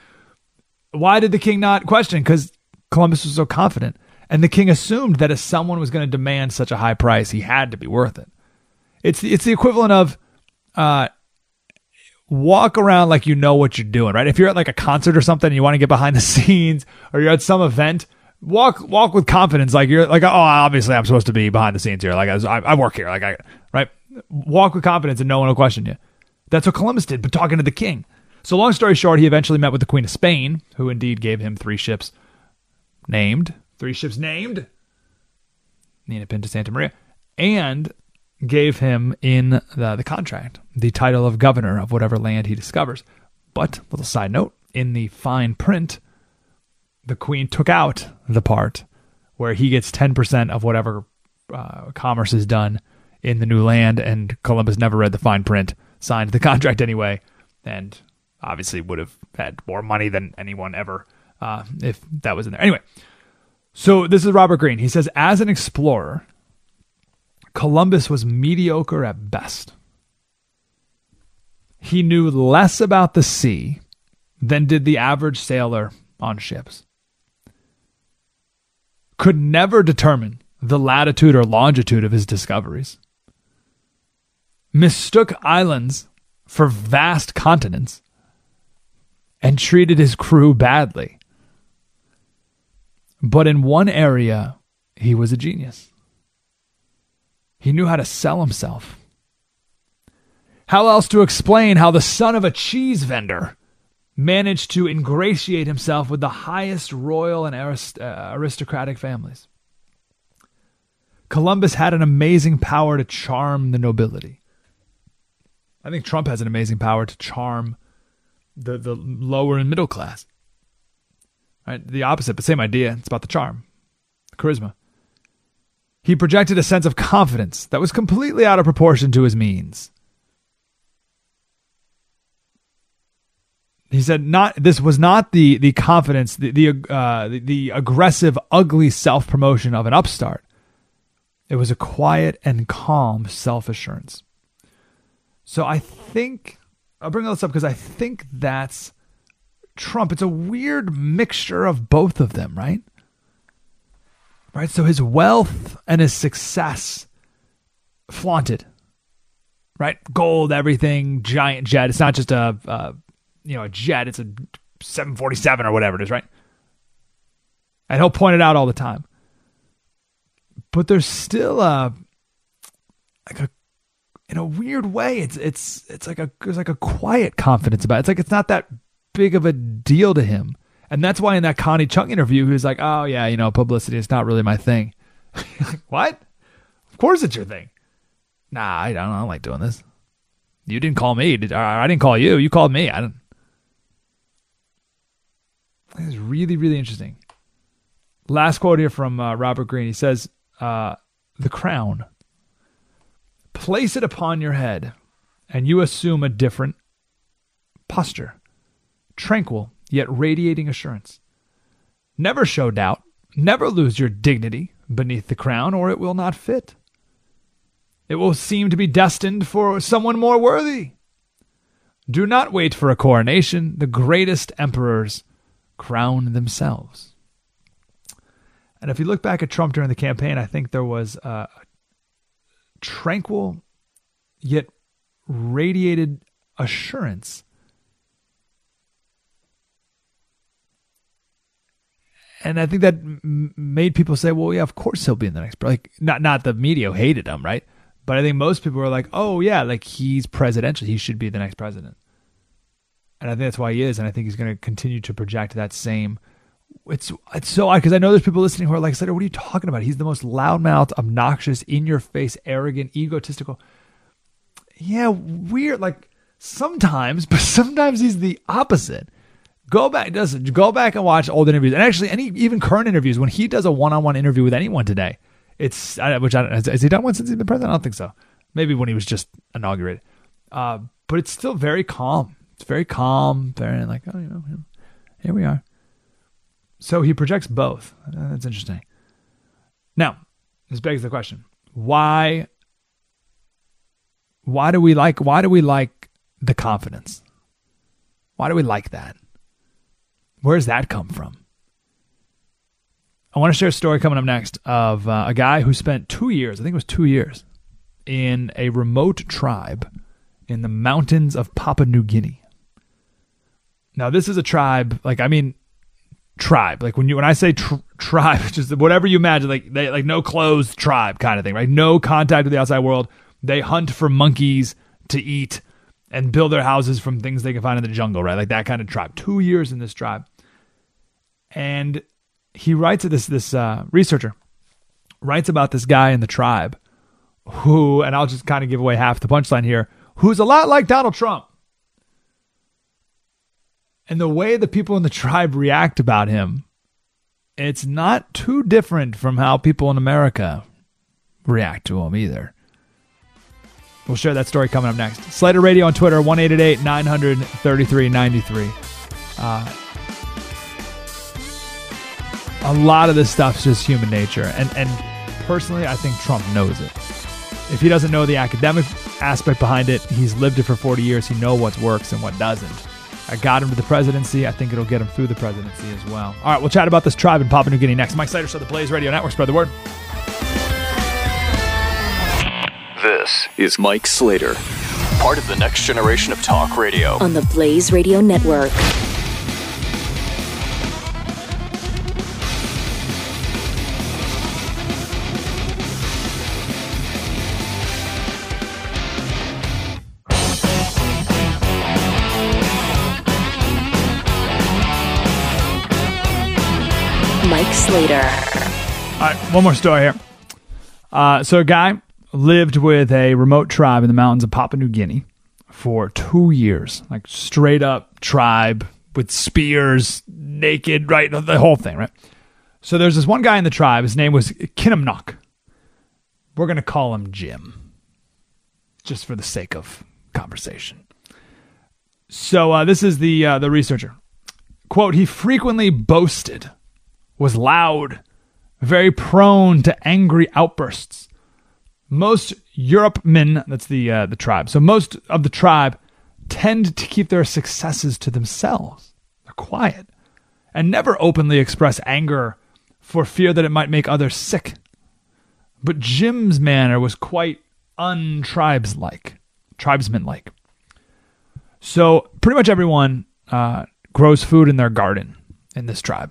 why 0.90 1.20
did 1.20 1.32
the 1.32 1.38
king 1.38 1.58
not 1.58 1.86
question? 1.86 2.22
Because 2.22 2.52
Columbus 2.90 3.24
was 3.24 3.34
so 3.34 3.46
confident. 3.46 3.96
And 4.30 4.42
the 4.42 4.48
king 4.48 4.70
assumed 4.70 5.16
that 5.16 5.30
if 5.30 5.38
someone 5.38 5.78
was 5.78 5.90
going 5.90 6.06
to 6.06 6.10
demand 6.10 6.52
such 6.52 6.70
a 6.70 6.76
high 6.76 6.94
price, 6.94 7.30
he 7.30 7.40
had 7.40 7.70
to 7.70 7.76
be 7.76 7.86
worth 7.86 8.18
it. 8.18 8.28
It's 9.02 9.20
the, 9.20 9.32
it's 9.32 9.44
the 9.44 9.52
equivalent 9.52 9.92
of 9.92 10.18
uh, 10.74 11.08
walk 12.28 12.78
around 12.78 13.10
like 13.10 13.26
you 13.26 13.34
know 13.34 13.54
what 13.54 13.76
you're 13.76 13.86
doing, 13.86 14.14
right? 14.14 14.26
If 14.26 14.38
you're 14.38 14.48
at 14.48 14.56
like 14.56 14.68
a 14.68 14.72
concert 14.72 15.16
or 15.16 15.20
something 15.20 15.48
and 15.48 15.54
you 15.54 15.62
want 15.62 15.74
to 15.74 15.78
get 15.78 15.88
behind 15.88 16.16
the 16.16 16.20
scenes 16.22 16.86
or 17.12 17.20
you're 17.20 17.32
at 17.32 17.42
some 17.42 17.60
event, 17.62 18.06
walk 18.40 18.80
walk 18.80 19.14
with 19.14 19.26
confidence 19.26 19.72
like 19.72 19.88
you're 19.88 20.06
like 20.06 20.22
oh 20.22 20.26
obviously 20.28 20.94
I'm 20.94 21.06
supposed 21.06 21.28
to 21.28 21.32
be 21.32 21.48
behind 21.48 21.74
the 21.74 21.80
scenes 21.80 22.02
here 22.02 22.12
like 22.12 22.28
I, 22.28 22.58
I 22.58 22.74
work 22.74 22.94
here 22.94 23.08
like 23.08 23.22
I 23.22 23.38
right 23.72 23.88
walk 24.28 24.74
with 24.74 24.84
confidence 24.84 25.20
and 25.20 25.28
no 25.28 25.38
one 25.38 25.48
will 25.48 25.54
question 25.54 25.86
you. 25.86 25.96
That's 26.50 26.66
what 26.66 26.74
Columbus 26.74 27.06
did, 27.06 27.22
but 27.22 27.32
talking 27.32 27.56
to 27.56 27.64
the 27.64 27.70
king. 27.70 28.04
So 28.42 28.56
long 28.56 28.72
story 28.72 28.94
short, 28.94 29.20
he 29.20 29.26
eventually 29.26 29.58
met 29.58 29.72
with 29.72 29.80
the 29.80 29.86
Queen 29.86 30.04
of 30.04 30.10
Spain, 30.10 30.60
who 30.76 30.90
indeed 30.90 31.20
gave 31.20 31.40
him 31.40 31.56
three 31.56 31.78
ships 31.78 32.12
named, 33.08 33.54
three 33.78 33.92
ships 33.92 34.16
named, 34.16 34.66
Nina 36.06 36.26
Pinta 36.26 36.48
Santa 36.48 36.70
Maria, 36.70 36.92
and 37.38 37.92
gave 38.46 38.78
him 38.78 39.14
in 39.22 39.62
the, 39.76 39.96
the 39.96 40.04
contract 40.04 40.60
the 40.76 40.90
title 40.90 41.26
of 41.26 41.38
governor 41.38 41.80
of 41.80 41.92
whatever 41.92 42.16
land 42.16 42.46
he 42.46 42.54
discovers. 42.54 43.02
But, 43.54 43.80
little 43.90 44.04
side 44.04 44.32
note, 44.32 44.54
in 44.72 44.92
the 44.92 45.08
fine 45.08 45.54
print, 45.54 46.00
the 47.06 47.16
queen 47.16 47.48
took 47.48 47.68
out 47.68 48.08
the 48.28 48.42
part 48.42 48.84
where 49.36 49.54
he 49.54 49.68
gets 49.68 49.90
10% 49.90 50.50
of 50.50 50.64
whatever 50.64 51.04
uh, 51.52 51.90
commerce 51.92 52.32
is 52.32 52.46
done 52.46 52.80
in 53.22 53.38
the 53.38 53.46
new 53.46 53.62
land, 53.62 53.98
and 53.98 54.40
Columbus 54.42 54.78
never 54.78 54.96
read 54.96 55.12
the 55.12 55.18
fine 55.18 55.44
print, 55.44 55.74
signed 56.00 56.30
the 56.30 56.40
contract 56.40 56.80
anyway, 56.80 57.20
and 57.64 57.98
obviously 58.42 58.80
would 58.80 58.98
have 58.98 59.16
had 59.36 59.58
more 59.66 59.82
money 59.82 60.08
than 60.08 60.34
anyone 60.36 60.74
ever 60.74 61.06
uh, 61.40 61.64
if 61.82 62.00
that 62.22 62.36
was 62.36 62.46
in 62.46 62.52
there. 62.52 62.60
Anyway, 62.60 62.80
so 63.74 64.06
this 64.06 64.24
is 64.24 64.32
Robert 64.32 64.58
Greene. 64.58 64.78
He 64.78 64.88
says, 64.88 65.08
as 65.14 65.40
an 65.40 65.48
explorer, 65.48 66.24
Columbus 67.52 68.08
was 68.08 68.24
mediocre 68.24 69.04
at 69.04 69.30
best. 69.30 69.72
He 71.78 72.02
knew 72.02 72.30
less 72.30 72.80
about 72.80 73.14
the 73.14 73.22
sea 73.22 73.80
than 74.40 74.64
did 74.64 74.84
the 74.84 74.96
average 74.96 75.38
sailor 75.38 75.90
on 76.18 76.38
ships. 76.38 76.86
Could 79.18 79.36
never 79.36 79.82
determine 79.82 80.40
the 80.62 80.78
latitude 80.78 81.34
or 81.34 81.44
longitude 81.44 82.04
of 82.04 82.12
his 82.12 82.24
discoveries. 82.24 82.98
Mistook 84.72 85.32
islands 85.44 86.08
for 86.46 86.68
vast 86.68 87.34
continents 87.34 88.02
and 89.42 89.58
treated 89.58 89.98
his 89.98 90.14
crew 90.14 90.54
badly. 90.54 91.18
But 93.24 93.46
in 93.46 93.62
one 93.62 93.88
area, 93.88 94.58
he 94.96 95.14
was 95.14 95.32
a 95.32 95.38
genius. 95.38 95.90
He 97.58 97.72
knew 97.72 97.86
how 97.86 97.96
to 97.96 98.04
sell 98.04 98.40
himself. 98.40 98.98
How 100.66 100.88
else 100.88 101.08
to 101.08 101.22
explain 101.22 101.78
how 101.78 101.90
the 101.90 102.02
son 102.02 102.34
of 102.34 102.44
a 102.44 102.50
cheese 102.50 103.04
vendor 103.04 103.56
managed 104.14 104.70
to 104.72 104.86
ingratiate 104.86 105.66
himself 105.66 106.10
with 106.10 106.20
the 106.20 106.28
highest 106.28 106.92
royal 106.92 107.46
and 107.46 107.56
arist- 107.56 107.98
uh, 107.98 108.32
aristocratic 108.34 108.98
families? 108.98 109.48
Columbus 111.30 111.74
had 111.74 111.94
an 111.94 112.02
amazing 112.02 112.58
power 112.58 112.98
to 112.98 113.04
charm 113.04 113.70
the 113.70 113.78
nobility. 113.78 114.42
I 115.82 115.88
think 115.88 116.04
Trump 116.04 116.28
has 116.28 116.42
an 116.42 116.46
amazing 116.46 116.78
power 116.78 117.06
to 117.06 117.16
charm 117.16 117.76
the, 118.54 118.76
the 118.76 118.94
lower 118.94 119.56
and 119.56 119.70
middle 119.70 119.86
class. 119.86 120.26
Right? 121.66 121.86
The 121.86 122.02
opposite, 122.02 122.34
but 122.34 122.44
same 122.44 122.60
idea. 122.60 122.96
It's 122.98 123.06
about 123.06 123.22
the 123.22 123.28
charm, 123.28 123.64
the 124.30 124.36
charisma. 124.36 124.74
He 126.02 126.14
projected 126.14 126.58
a 126.58 126.62
sense 126.62 126.84
of 126.84 126.96
confidence 126.96 127.64
that 127.66 127.80
was 127.80 127.90
completely 127.90 128.44
out 128.44 128.58
of 128.58 128.64
proportion 128.64 129.10
to 129.12 129.22
his 129.22 129.34
means. 129.34 129.90
He 133.90 134.02
said, 134.02 134.22
"Not 134.22 134.54
this 134.56 134.80
was 134.80 134.98
not 134.98 135.32
the 135.32 135.56
the 135.56 135.72
confidence, 135.72 136.36
the 136.36 136.50
the 136.50 136.84
uh, 136.90 137.28
the, 137.28 137.38
the 137.38 137.70
aggressive, 137.70 138.38
ugly 138.50 138.90
self 138.90 139.26
promotion 139.26 139.74
of 139.74 139.86
an 139.86 139.94
upstart. 139.94 140.44
It 141.48 141.56
was 141.56 141.70
a 141.70 141.76
quiet 141.76 142.38
and 142.44 142.66
calm 142.66 143.26
self 143.26 143.68
assurance." 143.68 144.22
So 145.44 145.64
I 145.64 145.78
think 145.78 146.58
I'll 147.00 147.10
bring 147.10 147.24
this 147.24 147.42
up 147.44 147.50
because 147.50 147.64
I 147.64 147.72
think 147.72 148.26
that's 148.32 148.93
Trump. 149.76 150.12
It's 150.12 150.22
a 150.22 150.28
weird 150.28 150.96
mixture 150.96 151.64
of 151.66 151.88
both 151.88 152.20
of 152.20 152.32
them, 152.32 152.54
right? 152.56 152.82
right? 154.54 154.70
So 154.70 154.84
his 154.84 155.02
wealth 155.02 155.76
and 155.86 156.00
his 156.00 156.12
success 156.12 157.06
flaunted, 158.10 158.64
right? 159.78 159.98
Gold, 160.12 160.52
everything, 160.52 161.22
giant 161.22 161.66
jet. 161.66 161.90
It's 161.90 162.00
not 162.00 162.14
just 162.14 162.30
a, 162.30 162.94
you 163.44 163.56
know, 163.56 163.64
a 163.64 163.68
jet. 163.68 164.08
It's 164.08 164.18
a 164.18 164.26
747 164.80 165.66
or 165.66 165.72
whatever 165.72 165.96
it 165.96 166.02
is, 166.02 166.10
right? 166.10 166.24
And 167.88 168.00
he'll 168.00 168.10
point 168.10 168.34
it 168.34 168.40
out 168.40 168.56
all 168.56 168.66
the 168.66 168.72
time. 168.72 169.04
But 170.70 170.88
there's 170.88 171.06
still 171.06 171.60
a, 171.60 171.92
like 173.28 173.40
a, 173.40 173.50
in 174.28 174.38
a 174.38 174.44
weird 174.44 174.86
way, 174.86 175.20
it's 175.20 175.36
it's 175.36 175.88
it's 175.90 176.06
like 176.06 176.18
a 176.18 176.30
there's 176.40 176.56
like 176.56 176.70
a 176.70 176.74
quiet 176.74 177.36
confidence 177.36 177.84
about 177.84 177.96
it. 177.96 177.98
It's 178.00 178.08
like 178.08 178.18
it's 178.18 178.30
not 178.30 178.48
that 178.48 178.66
big 179.14 179.34
of 179.34 179.46
a 179.46 179.52
deal 179.52 180.12
to 180.12 180.22
him. 180.22 180.56
And 180.90 181.02
that's 181.02 181.20
why 181.20 181.36
in 181.36 181.42
that 181.44 181.56
Connie 181.56 181.86
Chung 181.86 182.10
interview, 182.10 182.44
he 182.44 182.52
was 182.52 182.64
like, 182.64 182.78
oh, 182.80 183.04
yeah, 183.04 183.26
you 183.26 183.38
know, 183.38 183.50
publicity 183.50 183.96
is 183.96 184.10
not 184.10 184.26
really 184.26 184.42
my 184.42 184.58
thing. 184.58 184.94
what? 185.88 186.20
Of 186.92 186.98
course 186.98 187.22
it's 187.22 187.34
your 187.34 187.46
thing. 187.46 187.70
Nah, 188.50 188.80
I 188.80 188.92
don't, 188.92 189.08
I 189.08 189.20
don't 189.20 189.28
like 189.28 189.42
doing 189.42 189.60
this. 189.60 189.82
You 190.66 190.78
didn't 190.78 190.96
call 190.96 191.14
me. 191.14 191.36
Did, 191.36 191.52
I 191.52 191.86
didn't 191.86 192.02
call 192.02 192.18
you. 192.18 192.36
You 192.36 192.50
called 192.50 192.72
me. 192.72 192.90
I 192.90 193.00
don't. 193.00 193.14
It's 195.98 196.16
really, 196.16 196.56
really 196.56 196.78
interesting. 196.78 197.16
Last 198.28 198.58
quote 198.58 198.78
here 198.78 198.90
from 198.90 199.20
uh, 199.20 199.34
Robert 199.34 199.64
Greene. 199.64 199.86
He 199.86 199.92
says, 199.92 200.28
uh, 200.60 200.96
The 201.38 201.48
crown. 201.48 202.04
Place 203.52 203.96
it 203.96 204.02
upon 204.02 204.40
your 204.40 204.52
head, 204.52 204.92
and 205.48 205.68
you 205.68 205.80
assume 205.80 206.22
a 206.22 206.28
different 206.28 206.74
posture. 207.88 208.34
Tranquil, 209.16 209.72
yet 209.90 210.06
radiating 210.10 210.68
assurance. 210.68 211.20
Never 212.16 212.44
show 212.44 212.70
doubt, 212.70 213.02
never 213.36 213.68
lose 213.68 213.98
your 213.98 214.08
dignity 214.08 214.72
beneath 214.92 215.28
the 215.28 215.34
crown, 215.34 215.74
or 215.74 215.90
it 215.90 215.98
will 215.98 216.14
not 216.14 216.34
fit. 216.34 216.74
It 218.08 218.16
will 218.16 218.34
seem 218.34 218.70
to 218.70 218.76
be 218.76 218.86
destined 218.86 219.46
for 219.46 219.80
someone 219.80 220.18
more 220.18 220.38
worthy. 220.38 220.92
Do 222.10 222.26
not 222.26 222.52
wait 222.52 222.74
for 222.74 222.90
a 222.90 222.96
coronation. 222.96 223.74
The 223.78 223.86
greatest 223.86 224.52
emperors 224.58 225.24
crown 225.78 226.34
themselves. 226.34 227.14
And 228.80 228.90
if 228.90 228.98
you 228.98 229.06
look 229.06 229.22
back 229.22 229.42
at 229.42 229.50
Trump 229.50 229.72
during 229.72 229.88
the 229.88 229.94
campaign, 229.94 230.36
I 230.36 230.44
think 230.44 230.70
there 230.70 230.84
was 230.84 231.16
a 231.22 231.48
tranquil 232.82 233.62
yet 234.40 234.66
radiated 235.26 236.22
assurance 236.58 237.44
and 242.44 242.60
I 242.60 242.66
think 242.66 242.82
that 242.82 242.94
m- 242.94 243.54
made 243.56 243.94
people 243.94 244.16
say, 244.16 244.30
"Well, 244.30 244.52
yeah, 244.52 244.62
of 244.62 244.74
course 244.74 245.04
he'll 245.04 245.16
be 245.16 245.26
in 245.26 245.34
the 245.34 245.40
next." 245.40 245.62
Like, 245.62 245.90
not 246.00 246.22
not 246.22 246.44
the 246.44 246.54
media 246.54 246.92
hated 246.92 247.26
him, 247.26 247.42
right? 247.44 247.64
But 248.06 248.18
I 248.18 248.22
think 248.22 248.36
most 248.36 248.62
people 248.62 248.80
were 248.80 248.88
like, 248.88 249.08
"Oh 249.12 249.40
yeah, 249.40 249.62
like 249.62 249.84
he's 249.84 250.26
presidential. 250.26 250.86
He 250.86 250.98
should 250.98 251.18
be 251.18 251.30
the 251.30 251.38
next 251.38 251.56
president." 251.56 251.96
And 253.20 253.30
I 253.30 253.34
think 253.34 253.46
that's 253.46 253.58
why 253.58 253.72
he 253.72 253.82
is, 253.82 253.98
and 253.98 254.06
I 254.06 254.10
think 254.10 254.26
he's 254.26 254.36
going 254.36 254.50
to 254.50 254.60
continue 254.60 255.00
to 255.00 255.14
project 255.14 255.54
that 255.54 255.72
same. 255.72 256.18
It's 256.86 257.10
it's 257.34 257.48
so 257.48 257.72
because 257.72 257.92
I 257.92 257.98
know 257.98 258.10
there's 258.10 258.22
people 258.22 258.42
listening 258.42 258.68
who 258.68 258.74
are 258.74 258.80
like, 258.80 258.94
"Slater, 258.94 259.14
what 259.14 259.20
are 259.20 259.24
you 259.24 259.30
talking 259.30 259.68
about? 259.68 259.82
He's 259.82 259.96
the 259.96 260.04
most 260.04 260.22
loudmouth, 260.22 260.92
obnoxious, 260.98 261.62
in 261.62 261.86
your 261.86 262.00
face, 262.00 262.36
arrogant, 262.44 262.94
egotistical." 262.94 263.58
Yeah, 264.76 265.08
weird. 265.08 265.80
Like 265.80 266.10
sometimes, 266.38 267.24
but 267.26 267.40
sometimes 267.40 268.00
he's 268.00 268.18
the 268.18 268.38
opposite. 268.48 269.08
Go 269.70 269.88
back, 269.88 270.12
does 270.12 270.34
go 270.34 270.72
back 270.72 270.94
and 270.94 271.04
watch 271.04 271.28
old 271.28 271.48
interviews, 271.48 271.72
and 271.72 271.82
actually, 271.82 272.10
any 272.10 272.26
even 272.34 272.60
current 272.60 272.86
interviews. 272.86 273.18
When 273.18 273.30
he 273.30 273.48
does 273.48 273.64
a 273.64 273.72
one-on-one 273.72 274.14
interview 274.14 274.44
with 274.44 274.52
anyone 274.52 274.84
today, 274.84 275.18
it's 275.58 275.96
which 276.20 276.34
I 276.34 276.54
has, 276.54 276.66
has 276.66 276.82
he 276.82 276.88
done 276.88 277.02
one 277.02 277.14
since 277.14 277.28
he's 277.28 277.36
been 277.36 277.46
president? 277.46 277.70
I 277.70 277.74
don't 277.74 277.82
think 277.82 277.94
so. 277.94 278.12
Maybe 278.54 278.74
when 278.74 278.88
he 278.88 278.94
was 278.94 279.06
just 279.06 279.28
inaugurated, 279.54 280.02
uh, 280.52 280.78
but 281.06 281.18
it's 281.18 281.30
still 281.30 281.54
very 281.54 281.82
calm. 281.82 282.36
It's 282.52 282.64
very 282.64 282.84
calm, 282.84 283.54
very 283.56 283.84
like 283.86 284.02
oh, 284.12 284.18
you 284.18 284.28
know, 284.28 284.44
here 285.20 285.32
we 285.32 285.44
are. 285.44 285.64
So 286.78 287.00
he 287.00 287.14
projects 287.14 287.46
both. 287.46 287.94
Uh, 288.06 288.30
that's 288.30 288.44
interesting. 288.44 288.82
Now, 289.96 290.18
this 290.70 290.80
begs 290.80 291.02
the 291.02 291.10
question: 291.10 291.44
Why? 291.72 292.48
Why 294.42 294.72
do 294.72 294.80
we 294.80 294.94
like? 294.94 295.20
Why 295.20 295.40
do 295.40 295.48
we 295.48 295.62
like 295.62 296.10
the 296.42 296.54
confidence? 296.54 297.22
Why 298.36 298.48
do 298.50 298.54
we 298.54 298.62
like 298.62 298.90
that? 298.90 299.16
Where's 300.44 300.66
that 300.66 300.90
come 300.90 301.08
from? 301.08 301.38
I 303.32 303.38
want 303.38 303.54
to 303.54 303.58
share 303.58 303.68
a 303.68 303.72
story 303.72 303.98
coming 303.98 304.18
up 304.18 304.26
next 304.26 304.58
of 304.66 305.08
uh, 305.08 305.24
a 305.26 305.32
guy 305.32 305.62
who 305.62 305.72
spent 305.72 306.10
two 306.10 306.28
years, 306.28 306.60
I 306.60 306.62
think 306.62 306.74
it 306.74 306.76
was 306.76 306.84
two 306.84 307.06
years, 307.06 307.44
in 308.04 308.52
a 308.54 308.68
remote 308.68 309.26
tribe 309.26 309.90
in 310.46 310.60
the 310.60 310.68
mountains 310.68 311.34
of 311.34 311.54
Papua 311.54 311.86
New 311.86 312.02
Guinea. 312.02 312.42
Now, 313.96 314.10
this 314.10 314.28
is 314.28 314.36
a 314.36 314.42
tribe, 314.42 315.00
like, 315.02 315.18
I 315.18 315.28
mean, 315.28 315.54
tribe. 316.38 316.82
Like 316.82 316.98
when 316.98 317.08
you 317.08 317.16
when 317.16 317.24
I 317.24 317.32
say 317.32 317.52
tr- 317.52 317.76
tribe, 317.96 318.42
just 318.52 318.76
whatever 318.76 319.06
you 319.06 319.16
imagine, 319.16 319.48
like 319.48 319.72
they 319.72 319.88
like 319.88 320.04
no 320.04 320.20
clothes 320.20 320.74
tribe 320.74 321.20
kind 321.20 321.38
of 321.38 321.44
thing, 321.46 321.54
right? 321.54 321.70
No 321.70 321.98
contact 321.98 322.44
with 322.44 322.52
the 322.52 322.58
outside 322.58 322.80
world. 322.80 323.08
They 323.42 323.62
hunt 323.62 323.90
for 323.90 324.10
monkeys 324.10 324.74
to 325.08 325.22
eat 325.22 325.62
and 326.10 326.32
build 326.32 326.52
their 326.52 326.62
houses 326.62 327.00
from 327.00 327.18
things 327.18 327.42
they 327.42 327.54
can 327.54 327.62
find 327.62 327.78
in 327.78 327.82
the 327.82 327.94
jungle, 327.94 328.22
right? 328.22 328.36
Like 328.36 328.48
that 328.48 328.66
kind 328.66 328.82
of 328.82 328.88
tribe. 328.88 329.16
Two 329.16 329.40
years 329.40 329.72
in 329.72 329.78
this 329.78 329.94
tribe, 329.94 330.26
and 331.54 332.02
he 332.52 332.74
writes 332.74 333.04
this 333.04 333.26
this 333.26 333.54
uh, 333.54 333.84
researcher 333.90 334.34
writes 335.20 335.48
about 335.48 335.70
this 335.70 335.86
guy 335.86 336.10
in 336.10 336.20
the 336.20 336.26
tribe 336.26 336.78
who, 337.46 338.02
and 338.02 338.14
I'll 338.14 338.26
just 338.26 338.46
kind 338.46 338.64
of 338.64 338.70
give 338.70 338.80
away 338.80 338.96
half 338.96 339.20
the 339.20 339.28
punchline 339.28 339.64
here, 339.64 339.88
who's 340.16 340.38
a 340.38 340.44
lot 340.44 340.68
like 340.68 340.86
Donald 340.86 341.14
Trump. 341.14 341.46
And 344.08 344.20
the 344.20 344.28
way 344.28 344.56
the 344.56 344.68
people 344.68 344.96
in 344.96 345.02
the 345.02 345.10
tribe 345.10 345.54
react 345.54 345.98
about 345.98 346.28
him, 346.28 346.64
it's 347.56 347.86
not 347.86 348.32
too 348.34 348.62
different 348.62 349.16
from 349.16 349.36
how 349.38 349.56
people 349.56 349.90
in 349.90 349.96
America 349.96 350.64
react 351.46 351.86
to 351.86 352.00
him 352.02 352.14
either. 352.14 352.52
We'll 354.06 354.16
share 354.16 354.34
that 354.34 354.46
story 354.46 354.68
coming 354.68 354.90
up 354.90 354.96
next. 354.96 355.22
Slater 355.32 355.62
Radio 355.62 355.86
on 355.86 355.94
Twitter, 355.94 356.20
1 356.20 356.36
900 356.38 357.38
3393. 357.38 358.70
A 362.64 362.72
lot 362.72 363.10
of 363.10 363.14
this 363.14 363.30
stuff's 363.30 363.62
just 363.62 363.86
human 363.86 364.08
nature. 364.08 364.52
And, 364.56 364.74
and 364.76 364.88
personally, 365.46 365.86
I 365.86 365.94
think 365.94 366.16
Trump 366.20 366.42
knows 366.54 366.80
it. 366.80 366.90
If 367.70 367.80
he 367.80 367.88
doesn't 367.90 368.10
know 368.10 368.24
the 368.24 368.36
academic 368.36 368.86
aspect 369.20 369.60
behind 369.60 369.88
it, 369.90 370.00
he's 370.02 370.34
lived 370.36 370.58
it 370.58 370.62
for 370.62 370.74
40 370.74 371.02
years. 371.02 371.28
He 371.28 371.34
knows 371.34 371.60
what 371.60 371.78
works 371.78 372.12
and 372.12 372.22
what 372.22 372.38
doesn't. 372.38 372.86
I 373.28 373.36
got 373.36 373.62
him 373.62 373.68
to 373.70 373.74
the 373.74 373.82
presidency. 373.82 374.46
I 374.46 374.50
think 374.50 374.72
it'll 374.72 374.84
get 374.84 375.00
him 375.00 375.08
through 375.08 375.26
the 375.26 375.34
presidency 375.34 375.90
as 375.90 376.04
well. 376.06 376.34
All 376.42 376.52
right, 376.52 376.60
we'll 376.60 376.70
chat 376.70 376.88
about 376.88 377.04
this 377.04 377.14
tribe 377.14 377.40
in 377.40 377.48
Papua 377.48 377.70
New 377.70 377.78
Guinea 377.78 377.94
next. 377.94 378.16
Mike 378.16 378.28
Slater, 378.28 378.48
so 378.48 378.58
the 378.58 378.64
Blaze 378.64 378.90
Radio 378.90 379.10
Network. 379.10 379.32
Spread 379.32 379.48
the 379.48 379.52
word. 379.52 379.68
This 383.02 383.48
is 383.58 383.78
Mike 383.78 384.06
Slater, 384.06 384.54
part 385.18 385.36
of 385.36 385.46
the 385.48 385.56
next 385.56 385.84
generation 385.84 386.32
of 386.32 386.42
talk 386.42 386.76
radio. 386.76 387.18
On 387.22 387.34
the 387.34 387.42
Blaze 387.52 387.92
Radio 387.92 388.20
Network. 388.20 388.72
All 409.14 409.30
right, 409.30 409.36
one 409.54 409.62
more 409.64 409.74
story 409.74 410.00
here. 410.02 410.14
Uh, 411.10 411.42
so, 411.42 411.60
a 411.60 411.64
guy 411.64 411.94
lived 412.32 412.76
with 412.76 413.12
a 413.12 413.36
remote 413.36 413.70
tribe 413.70 414.02
in 414.02 414.08
the 414.08 414.14
mountains 414.14 414.42
of 414.44 414.50
Papua 414.50 414.78
New 414.80 414.88
Guinea 414.88 415.24
for 415.70 416.10
two 416.10 416.50
years, 416.50 417.02
like 417.10 417.26
straight 417.26 417.82
up 417.82 418.18
tribe 418.20 418.86
with 419.14 419.30
spears, 419.30 420.22
naked, 420.26 421.10
right? 421.10 421.30
The 421.30 421.58
whole 421.58 421.76
thing, 421.76 421.96
right? 421.96 422.10
So, 422.82 422.98
there's 422.98 423.14
this 423.14 423.26
one 423.26 423.40
guy 423.40 423.56
in 423.56 423.64
the 423.64 423.70
tribe. 423.70 424.02
His 424.02 424.16
name 424.16 424.32
was 424.32 424.50
Kinamnok. 424.50 425.36
We're 426.56 426.66
going 426.66 426.76
to 426.76 426.82
call 426.82 427.14
him 427.14 427.30
Jim, 427.30 427.92
just 429.04 429.24
for 429.24 429.36
the 429.36 429.42
sake 429.44 429.74
of 429.76 430.02
conversation. 430.34 431.06
So, 432.28 432.72
uh, 432.72 432.84
this 432.84 433.02
is 433.02 433.18
the 433.18 433.46
uh, 433.46 433.58
the 433.60 433.70
researcher. 433.70 434.16
Quote, 434.90 435.14
he 435.14 435.24
frequently 435.24 435.88
boasted, 435.88 436.70
was 437.38 437.56
loud, 437.56 438.20
very 438.84 439.10
prone 439.10 439.82
to 439.82 440.08
angry 440.08 440.48
outbursts. 440.54 441.28
Most 442.08 442.54
Urapmin, 442.76 443.64
that's 443.66 443.86
the 443.86 444.10
uh, 444.10 444.26
the 444.26 444.36
tribe. 444.36 444.68
So 444.68 444.80
most 444.80 445.16
of 445.28 445.42
the 445.42 445.48
tribe 445.48 445.98
tend 446.48 446.96
to 446.96 447.06
keep 447.06 447.28
their 447.28 447.44
successes 447.44 448.18
to 448.18 448.30
themselves. 448.30 449.14
They're 449.44 449.54
quiet 449.54 450.08
and 450.74 450.90
never 450.90 451.16
openly 451.20 451.58
express 451.58 452.00
anger 452.04 452.56
for 453.00 453.24
fear 453.24 453.52
that 453.52 453.64
it 453.64 453.70
might 453.70 453.90
make 453.90 454.08
others 454.08 454.36
sick. 454.36 454.74
But 455.82 456.00
Jim's 456.00 456.58
manner 456.58 456.98
was 456.98 457.14
quite 457.14 457.60
untribes 457.98 458.96
like, 458.96 459.36
tribesman 459.78 460.24
like. 460.24 460.50
So 461.80 462.28
pretty 462.40 462.56
much 462.56 462.68
everyone 462.68 463.26
uh, 463.50 463.84
grows 464.12 464.42
food 464.42 464.68
in 464.68 464.76
their 464.76 464.90
garden 464.90 465.36
in 465.76 465.86
this 465.86 466.00
tribe. 466.00 466.30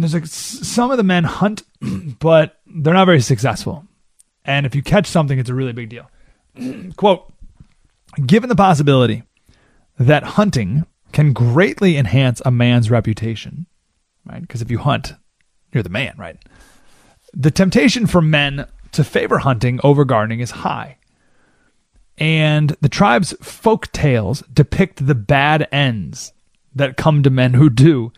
And 0.00 0.04
there's 0.04 0.14
like 0.14 0.24
some 0.24 0.90
of 0.90 0.96
the 0.96 1.02
men 1.02 1.24
hunt, 1.24 1.62
but 2.20 2.58
they're 2.66 2.94
not 2.94 3.04
very 3.04 3.20
successful. 3.20 3.84
And 4.46 4.64
if 4.64 4.74
you 4.74 4.82
catch 4.82 5.06
something, 5.06 5.38
it's 5.38 5.50
a 5.50 5.54
really 5.54 5.74
big 5.74 5.90
deal. 5.90 6.10
Quote 6.96 7.30
Given 8.24 8.48
the 8.48 8.56
possibility 8.56 9.24
that 9.98 10.22
hunting 10.22 10.86
can 11.12 11.34
greatly 11.34 11.98
enhance 11.98 12.40
a 12.46 12.50
man's 12.50 12.90
reputation, 12.90 13.66
right? 14.24 14.40
Because 14.40 14.62
if 14.62 14.70
you 14.70 14.78
hunt, 14.78 15.12
you're 15.70 15.82
the 15.82 15.90
man, 15.90 16.14
right? 16.16 16.38
The 17.34 17.50
temptation 17.50 18.06
for 18.06 18.22
men 18.22 18.66
to 18.92 19.04
favor 19.04 19.40
hunting 19.40 19.80
over 19.84 20.06
gardening 20.06 20.40
is 20.40 20.50
high. 20.50 20.96
And 22.16 22.74
the 22.80 22.88
tribe's 22.88 23.34
folk 23.42 23.92
tales 23.92 24.40
depict 24.50 25.06
the 25.06 25.14
bad 25.14 25.68
ends 25.70 26.32
that 26.74 26.96
come 26.96 27.22
to 27.22 27.28
men 27.28 27.52
who 27.52 27.68
do. 27.68 28.14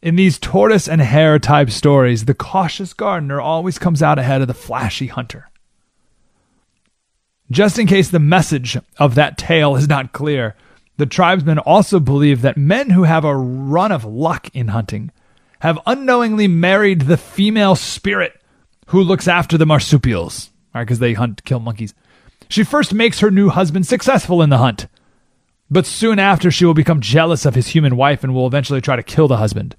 In 0.00 0.14
these 0.14 0.38
tortoise 0.38 0.88
and 0.88 1.00
hare 1.00 1.38
type 1.40 1.70
stories, 1.70 2.24
the 2.24 2.34
cautious 2.34 2.92
gardener 2.92 3.40
always 3.40 3.78
comes 3.78 4.02
out 4.02 4.18
ahead 4.18 4.40
of 4.40 4.46
the 4.46 4.54
flashy 4.54 5.08
hunter. 5.08 5.50
Just 7.50 7.78
in 7.78 7.86
case 7.86 8.08
the 8.08 8.20
message 8.20 8.78
of 8.98 9.16
that 9.16 9.36
tale 9.36 9.74
is 9.74 9.88
not 9.88 10.12
clear, 10.12 10.54
the 10.98 11.06
tribesmen 11.06 11.58
also 11.58 11.98
believe 11.98 12.42
that 12.42 12.56
men 12.56 12.90
who 12.90 13.04
have 13.04 13.24
a 13.24 13.36
run 13.36 13.90
of 13.90 14.04
luck 14.04 14.48
in 14.54 14.68
hunting 14.68 15.10
have 15.60 15.80
unknowingly 15.86 16.46
married 16.46 17.02
the 17.02 17.16
female 17.16 17.74
spirit 17.74 18.40
who 18.88 19.02
looks 19.02 19.26
after 19.26 19.58
the 19.58 19.66
marsupials, 19.66 20.50
right? 20.74 20.82
Because 20.82 21.00
they 21.00 21.14
hunt, 21.14 21.44
kill 21.44 21.58
monkeys. 21.58 21.94
She 22.48 22.62
first 22.62 22.94
makes 22.94 23.18
her 23.20 23.30
new 23.30 23.48
husband 23.48 23.86
successful 23.86 24.42
in 24.42 24.50
the 24.50 24.58
hunt, 24.58 24.86
but 25.70 25.86
soon 25.86 26.18
after 26.18 26.50
she 26.50 26.64
will 26.64 26.74
become 26.74 27.00
jealous 27.00 27.44
of 27.44 27.54
his 27.56 27.68
human 27.68 27.96
wife 27.96 28.22
and 28.22 28.32
will 28.32 28.46
eventually 28.46 28.80
try 28.80 28.94
to 28.94 29.02
kill 29.02 29.26
the 29.26 29.38
husband. 29.38 29.74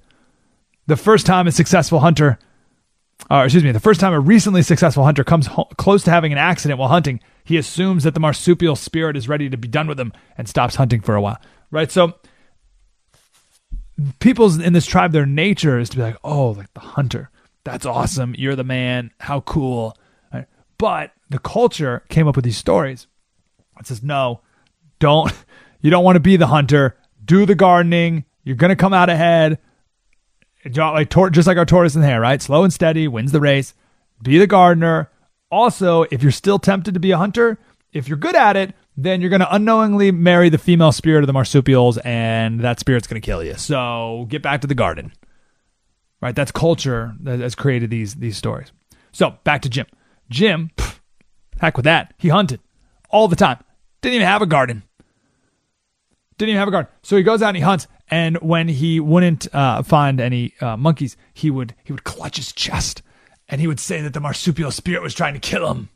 The 0.90 0.96
first 0.96 1.24
time 1.24 1.46
a 1.46 1.52
successful 1.52 2.00
hunter, 2.00 2.36
or 3.30 3.44
excuse 3.44 3.62
me, 3.62 3.70
the 3.70 3.78
first 3.78 4.00
time 4.00 4.12
a 4.12 4.18
recently 4.18 4.60
successful 4.60 5.04
hunter 5.04 5.22
comes 5.22 5.46
ho- 5.46 5.68
close 5.76 6.02
to 6.02 6.10
having 6.10 6.32
an 6.32 6.38
accident 6.38 6.80
while 6.80 6.88
hunting, 6.88 7.20
he 7.44 7.56
assumes 7.56 8.02
that 8.02 8.14
the 8.14 8.18
marsupial 8.18 8.74
spirit 8.74 9.16
is 9.16 9.28
ready 9.28 9.48
to 9.48 9.56
be 9.56 9.68
done 9.68 9.86
with 9.86 10.00
him 10.00 10.12
and 10.36 10.48
stops 10.48 10.74
hunting 10.74 11.00
for 11.00 11.14
a 11.14 11.20
while. 11.20 11.40
Right? 11.70 11.92
So 11.92 12.14
people's 14.18 14.58
in 14.58 14.72
this 14.72 14.84
tribe, 14.84 15.12
their 15.12 15.26
nature 15.26 15.78
is 15.78 15.90
to 15.90 15.96
be 15.96 16.02
like, 16.02 16.16
oh, 16.24 16.50
like 16.50 16.74
the 16.74 16.80
hunter. 16.80 17.30
That's 17.62 17.86
awesome. 17.86 18.34
You're 18.36 18.56
the 18.56 18.64
man. 18.64 19.12
How 19.20 19.42
cool. 19.42 19.96
Right? 20.34 20.46
But 20.76 21.12
the 21.28 21.38
culture 21.38 22.02
came 22.08 22.26
up 22.26 22.34
with 22.34 22.44
these 22.44 22.56
stories. 22.56 23.06
It 23.78 23.86
says, 23.86 24.02
no, 24.02 24.40
don't, 24.98 25.32
you 25.82 25.92
don't 25.92 26.02
want 26.02 26.16
to 26.16 26.20
be 26.20 26.36
the 26.36 26.48
hunter. 26.48 26.96
Do 27.24 27.46
the 27.46 27.54
gardening. 27.54 28.24
You're 28.42 28.56
going 28.56 28.70
to 28.70 28.74
come 28.74 28.92
out 28.92 29.08
ahead. 29.08 29.60
Like, 30.64 31.10
just 31.32 31.46
like 31.46 31.56
our 31.56 31.64
tortoise 31.64 31.94
and 31.94 32.04
hare, 32.04 32.20
right? 32.20 32.40
Slow 32.40 32.64
and 32.64 32.72
steady 32.72 33.08
wins 33.08 33.32
the 33.32 33.40
race. 33.40 33.74
Be 34.22 34.38
the 34.38 34.46
gardener. 34.46 35.10
Also, 35.50 36.02
if 36.10 36.22
you're 36.22 36.32
still 36.32 36.58
tempted 36.58 36.94
to 36.94 37.00
be 37.00 37.10
a 37.10 37.16
hunter, 37.16 37.58
if 37.92 38.08
you're 38.08 38.18
good 38.18 38.36
at 38.36 38.56
it, 38.56 38.74
then 38.96 39.20
you're 39.20 39.30
going 39.30 39.40
to 39.40 39.54
unknowingly 39.54 40.10
marry 40.12 40.48
the 40.48 40.58
female 40.58 40.92
spirit 40.92 41.22
of 41.22 41.26
the 41.26 41.32
marsupials, 41.32 41.98
and 41.98 42.60
that 42.60 42.78
spirit's 42.78 43.06
going 43.06 43.20
to 43.20 43.24
kill 43.24 43.42
you. 43.42 43.54
So 43.54 44.26
get 44.28 44.42
back 44.42 44.60
to 44.60 44.66
the 44.66 44.74
garden. 44.74 45.12
Right? 46.20 46.36
That's 46.36 46.52
culture 46.52 47.14
that 47.20 47.40
has 47.40 47.54
created 47.54 47.88
these 47.88 48.16
these 48.16 48.36
stories. 48.36 48.72
So 49.12 49.38
back 49.42 49.62
to 49.62 49.70
Jim. 49.70 49.86
Jim, 50.28 50.70
pff, 50.76 51.00
heck 51.60 51.76
with 51.76 51.84
that. 51.84 52.12
He 52.18 52.28
hunted 52.28 52.60
all 53.08 53.26
the 53.26 53.36
time. 53.36 53.58
Didn't 54.02 54.16
even 54.16 54.26
have 54.26 54.42
a 54.42 54.46
garden. 54.46 54.82
Didn't 56.36 56.50
even 56.50 56.58
have 56.58 56.68
a 56.68 56.72
garden. 56.72 56.92
So 57.02 57.16
he 57.16 57.22
goes 57.22 57.42
out 57.42 57.48
and 57.48 57.56
he 57.56 57.62
hunts. 57.62 57.86
And 58.10 58.36
when 58.38 58.68
he 58.68 58.98
wouldn't 58.98 59.52
uh, 59.54 59.82
find 59.82 60.20
any 60.20 60.54
uh, 60.60 60.76
monkeys, 60.76 61.16
he 61.32 61.50
would 61.50 61.74
he 61.84 61.92
would 61.92 62.04
clutch 62.04 62.36
his 62.36 62.52
chest 62.52 63.02
and 63.50 63.60
he 63.60 63.66
would 63.66 63.80
say 63.80 64.00
that 64.00 64.14
the 64.14 64.20
marsupial 64.20 64.70
spirit 64.70 65.02
was 65.02 65.12
trying 65.12 65.34
to 65.34 65.40
kill 65.40 65.70
him. 65.70 65.88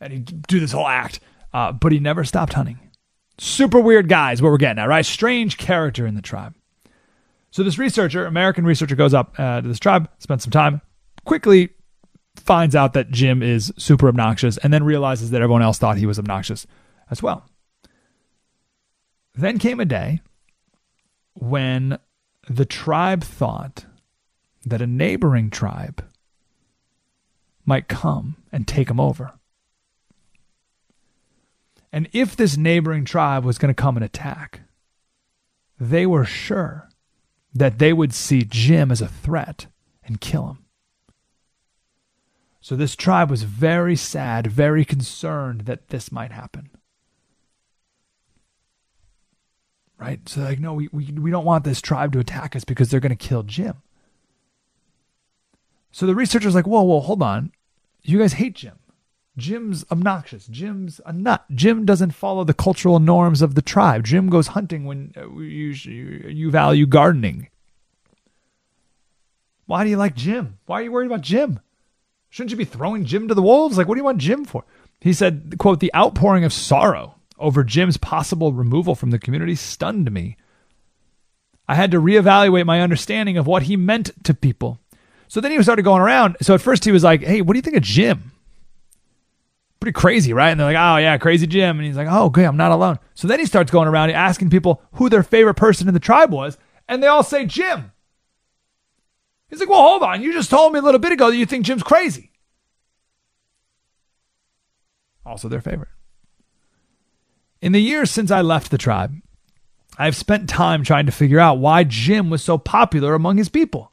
And 0.00 0.12
he'd 0.12 0.42
do 0.46 0.60
this 0.60 0.72
whole 0.72 0.86
act. 0.86 1.20
Uh, 1.52 1.72
but 1.72 1.90
he 1.90 1.98
never 1.98 2.22
stopped 2.22 2.52
hunting. 2.52 2.78
Super 3.38 3.80
weird 3.80 4.08
guys, 4.08 4.42
what 4.42 4.50
we're 4.50 4.58
getting 4.58 4.78
at, 4.78 4.88
right? 4.88 5.06
Strange 5.06 5.56
character 5.56 6.06
in 6.06 6.14
the 6.14 6.22
tribe. 6.22 6.54
So 7.50 7.62
this 7.62 7.78
researcher, 7.78 8.26
American 8.26 8.66
researcher, 8.66 8.94
goes 8.94 9.14
up 9.14 9.34
uh, 9.38 9.62
to 9.62 9.68
this 9.68 9.78
tribe, 9.78 10.08
spends 10.18 10.44
some 10.44 10.50
time, 10.50 10.82
quickly 11.24 11.70
finds 12.36 12.76
out 12.76 12.92
that 12.92 13.10
Jim 13.10 13.42
is 13.42 13.72
super 13.78 14.08
obnoxious, 14.08 14.58
and 14.58 14.72
then 14.72 14.84
realizes 14.84 15.30
that 15.30 15.40
everyone 15.40 15.62
else 15.62 15.78
thought 15.78 15.96
he 15.96 16.06
was 16.06 16.18
obnoxious 16.18 16.66
as 17.10 17.22
well. 17.22 17.48
Then 19.34 19.58
came 19.58 19.80
a 19.80 19.84
day 19.86 20.20
when 21.40 21.98
the 22.48 22.64
tribe 22.64 23.22
thought 23.22 23.86
that 24.64 24.82
a 24.82 24.86
neighboring 24.86 25.50
tribe 25.50 26.04
might 27.64 27.88
come 27.88 28.36
and 28.50 28.66
take 28.66 28.88
them 28.88 28.98
over. 28.98 29.32
And 31.92 32.08
if 32.12 32.34
this 32.34 32.56
neighboring 32.56 33.04
tribe 33.04 33.44
was 33.44 33.58
going 33.58 33.72
to 33.72 33.80
come 33.80 33.96
and 33.96 34.04
attack, 34.04 34.62
they 35.78 36.06
were 36.06 36.24
sure 36.24 36.88
that 37.54 37.78
they 37.78 37.92
would 37.92 38.12
see 38.12 38.42
Jim 38.42 38.90
as 38.90 39.00
a 39.00 39.08
threat 39.08 39.66
and 40.04 40.20
kill 40.20 40.48
him. 40.48 40.64
So 42.60 42.76
this 42.76 42.96
tribe 42.96 43.30
was 43.30 43.44
very 43.44 43.96
sad, 43.96 44.48
very 44.48 44.84
concerned 44.84 45.62
that 45.62 45.88
this 45.88 46.10
might 46.10 46.32
happen. 46.32 46.70
Right? 49.98 50.26
So 50.28 50.42
like, 50.42 50.60
no, 50.60 50.74
we, 50.74 50.88
we, 50.92 51.06
we 51.06 51.30
don't 51.30 51.44
want 51.44 51.64
this 51.64 51.80
tribe 51.80 52.12
to 52.12 52.20
attack 52.20 52.54
us 52.54 52.64
because 52.64 52.90
they're 52.90 53.00
going 53.00 53.16
to 53.16 53.16
kill 53.16 53.42
Jim. 53.42 53.74
So 55.90 56.06
the 56.06 56.14
researcher's 56.14 56.54
like, 56.54 56.66
whoa, 56.66 56.82
whoa, 56.82 57.00
hold 57.00 57.22
on. 57.22 57.52
You 58.02 58.18
guys 58.18 58.34
hate 58.34 58.54
Jim. 58.54 58.78
Jim's 59.36 59.84
obnoxious. 59.90 60.46
Jim's 60.46 61.00
a 61.06 61.12
nut. 61.12 61.44
Jim 61.52 61.84
doesn't 61.84 62.10
follow 62.10 62.44
the 62.44 62.54
cultural 62.54 62.98
norms 62.98 63.42
of 63.42 63.54
the 63.54 63.62
tribe. 63.62 64.04
Jim 64.04 64.28
goes 64.28 64.48
hunting 64.48 64.84
when 64.84 65.12
uh, 65.16 65.28
you, 65.38 65.70
you 65.70 66.50
value 66.50 66.86
gardening. 66.86 67.48
Why 69.66 69.84
do 69.84 69.90
you 69.90 69.96
like 69.96 70.16
Jim? 70.16 70.58
Why 70.66 70.80
are 70.80 70.82
you 70.82 70.92
worried 70.92 71.06
about 71.06 71.20
Jim? 71.20 71.60
Shouldn't 72.30 72.50
you 72.50 72.56
be 72.56 72.64
throwing 72.64 73.04
Jim 73.04 73.28
to 73.28 73.34
the 73.34 73.42
wolves? 73.42 73.78
Like, 73.78 73.86
what 73.86 73.94
do 73.94 74.00
you 74.00 74.04
want 74.04 74.18
Jim 74.18 74.44
for? 74.44 74.64
He 75.00 75.12
said, 75.12 75.54
quote, 75.58 75.80
the 75.80 75.94
outpouring 75.94 76.44
of 76.44 76.52
sorrow 76.52 77.14
over 77.38 77.64
Jim's 77.64 77.96
possible 77.96 78.52
removal 78.52 78.94
from 78.94 79.10
the 79.10 79.18
community 79.18 79.54
stunned 79.54 80.10
me. 80.10 80.36
I 81.66 81.74
had 81.74 81.90
to 81.90 82.00
reevaluate 82.00 82.66
my 82.66 82.80
understanding 82.80 83.36
of 83.36 83.46
what 83.46 83.64
he 83.64 83.76
meant 83.76 84.12
to 84.24 84.34
people. 84.34 84.80
So 85.28 85.40
then 85.40 85.50
he 85.50 85.62
started 85.62 85.82
going 85.82 86.00
around. 86.00 86.36
So 86.40 86.54
at 86.54 86.62
first 86.62 86.84
he 86.84 86.92
was 86.92 87.04
like, 87.04 87.22
hey, 87.22 87.42
what 87.42 87.52
do 87.52 87.58
you 87.58 87.62
think 87.62 87.76
of 87.76 87.82
Jim? 87.82 88.32
pretty 89.80 89.92
crazy, 89.92 90.32
right? 90.32 90.50
And 90.50 90.58
they're 90.58 90.72
like, 90.72 90.76
oh, 90.76 90.96
yeah, 90.96 91.16
crazy 91.18 91.46
Jim. 91.46 91.78
And 91.78 91.86
he's 91.86 91.96
like, 91.96 92.08
oh, 92.10 92.26
okay, 92.26 92.44
I'm 92.44 92.56
not 92.56 92.72
alone. 92.72 92.98
So 93.14 93.28
then 93.28 93.38
he 93.38 93.46
starts 93.46 93.70
going 93.70 93.88
around 93.88 94.10
asking 94.10 94.50
people 94.50 94.82
who 94.94 95.08
their 95.08 95.22
favorite 95.22 95.54
person 95.54 95.88
in 95.88 95.94
the 95.94 96.00
tribe 96.00 96.32
was, 96.32 96.58
and 96.88 97.02
they 97.02 97.06
all 97.06 97.22
say 97.22 97.46
Jim. 97.46 97.92
He's 99.48 99.60
like, 99.60 99.68
well, 99.68 99.80
hold 99.80 100.02
on. 100.02 100.22
You 100.22 100.32
just 100.32 100.50
told 100.50 100.72
me 100.72 100.78
a 100.78 100.82
little 100.82 101.00
bit 101.00 101.12
ago 101.12 101.30
that 101.30 101.36
you 101.36 101.46
think 101.46 101.64
Jim's 101.64 101.82
crazy. 101.82 102.32
Also 105.24 105.48
their 105.48 105.60
favorite. 105.60 105.88
In 107.60 107.72
the 107.72 107.80
years 107.80 108.10
since 108.10 108.30
I 108.30 108.40
left 108.40 108.70
the 108.70 108.78
tribe, 108.78 109.14
I've 109.98 110.16
spent 110.16 110.48
time 110.48 110.84
trying 110.84 111.06
to 111.06 111.12
figure 111.12 111.40
out 111.40 111.58
why 111.58 111.84
Jim 111.84 112.30
was 112.30 112.42
so 112.42 112.56
popular 112.56 113.14
among 113.14 113.36
his 113.36 113.48
people. 113.48 113.92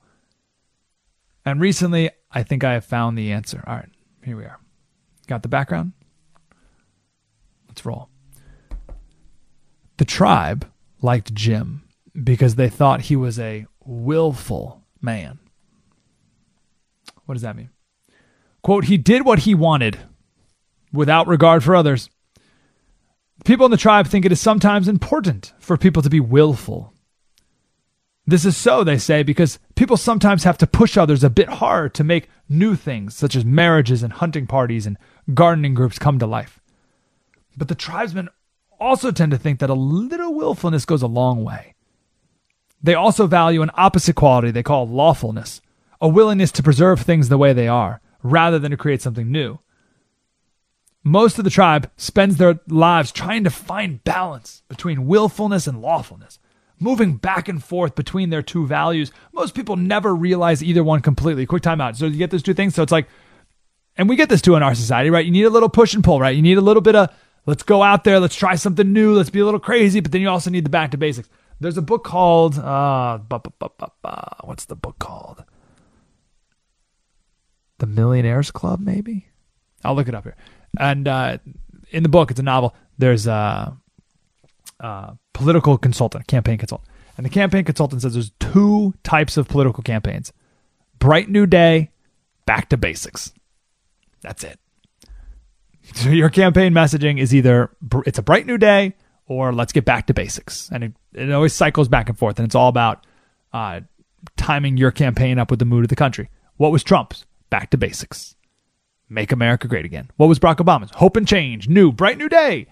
And 1.43 1.59
recently, 1.59 2.11
I 2.31 2.43
think 2.43 2.63
I 2.63 2.73
have 2.73 2.85
found 2.85 3.17
the 3.17 3.31
answer. 3.31 3.63
All 3.65 3.75
right, 3.75 3.89
here 4.23 4.37
we 4.37 4.43
are. 4.43 4.59
Got 5.27 5.41
the 5.41 5.49
background? 5.49 5.93
Let's 7.67 7.85
roll. 7.85 8.09
The 9.97 10.05
tribe 10.05 10.69
liked 11.01 11.33
Jim 11.33 11.83
because 12.23 12.55
they 12.55 12.69
thought 12.69 13.01
he 13.01 13.15
was 13.15 13.39
a 13.39 13.65
willful 13.83 14.83
man. 15.01 15.39
What 17.25 17.33
does 17.35 17.41
that 17.41 17.55
mean? 17.55 17.69
Quote, 18.61 18.85
he 18.85 18.97
did 18.97 19.25
what 19.25 19.39
he 19.39 19.55
wanted 19.55 19.99
without 20.91 21.27
regard 21.27 21.63
for 21.63 21.75
others. 21.75 22.09
People 23.45 23.65
in 23.65 23.71
the 23.71 23.77
tribe 23.77 24.07
think 24.07 24.25
it 24.25 24.31
is 24.31 24.41
sometimes 24.41 24.87
important 24.87 25.53
for 25.59 25.77
people 25.77 26.01
to 26.01 26.09
be 26.09 26.19
willful. 26.19 26.91
This 28.25 28.43
is 28.43 28.57
so, 28.57 28.83
they 28.83 28.97
say, 28.97 29.21
because 29.21 29.59
people 29.75 29.97
sometimes 29.97 30.43
have 30.45 30.57
to 30.57 30.67
push 30.67 30.97
others 30.97 31.23
a 31.23 31.29
bit 31.29 31.47
hard 31.47 31.93
to 31.93 32.03
make 32.03 32.27
new 32.49 32.75
things, 32.75 33.15
such 33.15 33.35
as 33.35 33.45
marriages 33.45 34.01
and 34.01 34.13
hunting 34.13 34.47
parties 34.47 34.87
and 34.87 34.97
gardening 35.31 35.75
groups 35.75 35.99
come 35.99 36.17
to 36.17 36.25
life. 36.25 36.59
But 37.55 37.67
the 37.67 37.75
tribesmen 37.75 38.29
also 38.79 39.11
tend 39.11 39.31
to 39.31 39.37
think 39.37 39.59
that 39.59 39.69
a 39.69 39.75
little 39.75 40.33
willfulness 40.33 40.85
goes 40.85 41.03
a 41.03 41.07
long 41.07 41.43
way. 41.43 41.75
They 42.81 42.95
also 42.95 43.27
value 43.27 43.61
an 43.61 43.71
opposite 43.75 44.15
quality 44.15 44.49
they 44.49 44.63
call 44.63 44.87
lawfulness, 44.87 45.61
a 46.01 46.07
willingness 46.07 46.51
to 46.53 46.63
preserve 46.63 47.01
things 47.01 47.29
the 47.29 47.37
way 47.37 47.53
they 47.53 47.67
are, 47.67 48.01
rather 48.23 48.57
than 48.57 48.71
to 48.71 48.77
create 48.77 49.03
something 49.03 49.31
new. 49.31 49.59
Most 51.07 51.37
of 51.37 51.43
the 51.43 51.51
tribe 51.51 51.91
spends 51.97 52.37
their 52.37 52.59
lives 52.67 53.11
trying 53.11 53.43
to 53.43 53.51
find 53.51 54.03
balance 54.03 54.63
between 54.67 55.05
willfulness 55.05 55.67
and 55.67 55.79
lawfulness, 55.79 56.39
moving 56.79 57.17
back 57.17 57.47
and 57.47 57.63
forth 57.63 57.93
between 57.93 58.31
their 58.31 58.41
two 58.41 58.65
values. 58.65 59.11
Most 59.31 59.53
people 59.53 59.75
never 59.75 60.15
realize 60.15 60.63
either 60.63 60.83
one 60.83 61.01
completely. 61.01 61.45
Quick 61.45 61.61
timeout. 61.61 61.95
So 61.95 62.07
you 62.07 62.17
get 62.17 62.31
those 62.31 62.41
two 62.41 62.55
things. 62.55 62.73
So 62.73 62.81
it's 62.81 62.91
like 62.91 63.07
and 63.97 64.09
we 64.09 64.15
get 64.15 64.29
this 64.29 64.41
too 64.41 64.55
in 64.55 64.63
our 64.63 64.73
society, 64.73 65.11
right? 65.11 65.23
You 65.25 65.31
need 65.31 65.43
a 65.43 65.49
little 65.51 65.69
push 65.69 65.93
and 65.93 66.03
pull, 66.03 66.19
right? 66.19 66.35
You 66.35 66.41
need 66.41 66.57
a 66.57 66.61
little 66.61 66.81
bit 66.81 66.95
of 66.95 67.13
let's 67.45 67.61
go 67.63 67.83
out 67.83 68.03
there, 68.03 68.19
let's 68.19 68.35
try 68.35 68.55
something 68.55 68.91
new, 68.91 69.13
let's 69.13 69.29
be 69.29 69.39
a 69.39 69.45
little 69.45 69.59
crazy, 69.59 69.99
but 69.99 70.11
then 70.11 70.21
you 70.21 70.29
also 70.29 70.49
need 70.49 70.65
the 70.65 70.69
back 70.69 70.89
to 70.91 70.97
basics. 70.97 71.29
There's 71.59 71.77
a 71.77 71.81
book 71.81 72.03
called 72.03 72.57
uh, 72.57 73.19
what's 74.43 74.65
the 74.65 74.75
book 74.75 74.97
called? 74.99 75.43
The 77.77 77.85
Millionaires 77.85 78.51
Club, 78.51 78.79
maybe. 78.79 79.27
I'll 79.83 79.95
look 79.95 80.07
it 80.07 80.15
up 80.15 80.23
here. 80.23 80.35
And 80.79 81.07
uh, 81.07 81.37
in 81.91 82.03
the 82.03 82.09
book, 82.09 82.31
it's 82.31 82.39
a 82.39 82.43
novel. 82.43 82.75
There's 82.97 83.27
a, 83.27 83.75
a 84.79 85.17
political 85.33 85.77
consultant, 85.77 86.27
campaign 86.27 86.57
consultant, 86.57 86.89
and 87.17 87.25
the 87.25 87.29
campaign 87.29 87.63
consultant 87.63 88.01
says 88.01 88.13
there's 88.13 88.31
two 88.39 88.93
types 89.03 89.37
of 89.37 89.47
political 89.47 89.83
campaigns: 89.83 90.31
bright 90.99 91.29
new 91.29 91.45
day, 91.45 91.91
back 92.45 92.69
to 92.69 92.77
basics. 92.77 93.33
That's 94.21 94.43
it. 94.43 94.59
So 95.93 96.09
your 96.09 96.31
campaign 96.31 96.73
messaging 96.73 97.19
is 97.19 97.33
either 97.33 97.69
it's 98.07 98.17
a 98.17 98.23
bright 98.23 98.47
new 98.47 98.57
day 98.57 98.95
or 99.27 99.53
let's 99.53 99.71
get 99.71 99.85
back 99.85 100.07
to 100.07 100.13
basics. 100.13 100.69
And 100.71 100.83
it, 100.83 100.93
it 101.13 101.31
always 101.31 101.53
cycles 101.53 101.87
back 101.87 102.09
and 102.09 102.17
forth. 102.17 102.39
And 102.39 102.45
it's 102.45 102.55
all 102.55 102.69
about 102.69 103.05
uh, 103.53 103.81
timing 104.37 104.77
your 104.77 104.91
campaign 104.91 105.39
up 105.39 105.49
with 105.49 105.59
the 105.59 105.65
mood 105.65 105.83
of 105.83 105.89
the 105.89 105.95
country. 105.95 106.29
What 106.57 106.71
was 106.71 106.83
Trump's? 106.83 107.25
Back 107.49 107.69
to 107.71 107.77
basics. 107.77 108.35
Make 109.09 109.31
America 109.31 109.67
great 109.67 109.85
again. 109.85 110.09
What 110.17 110.27
was 110.27 110.39
Barack 110.39 110.57
Obama's? 110.57 110.91
Hope 110.95 111.15
and 111.15 111.27
change. 111.27 111.69
New, 111.69 111.91
bright 111.91 112.17
new 112.17 112.29
day. 112.29 112.67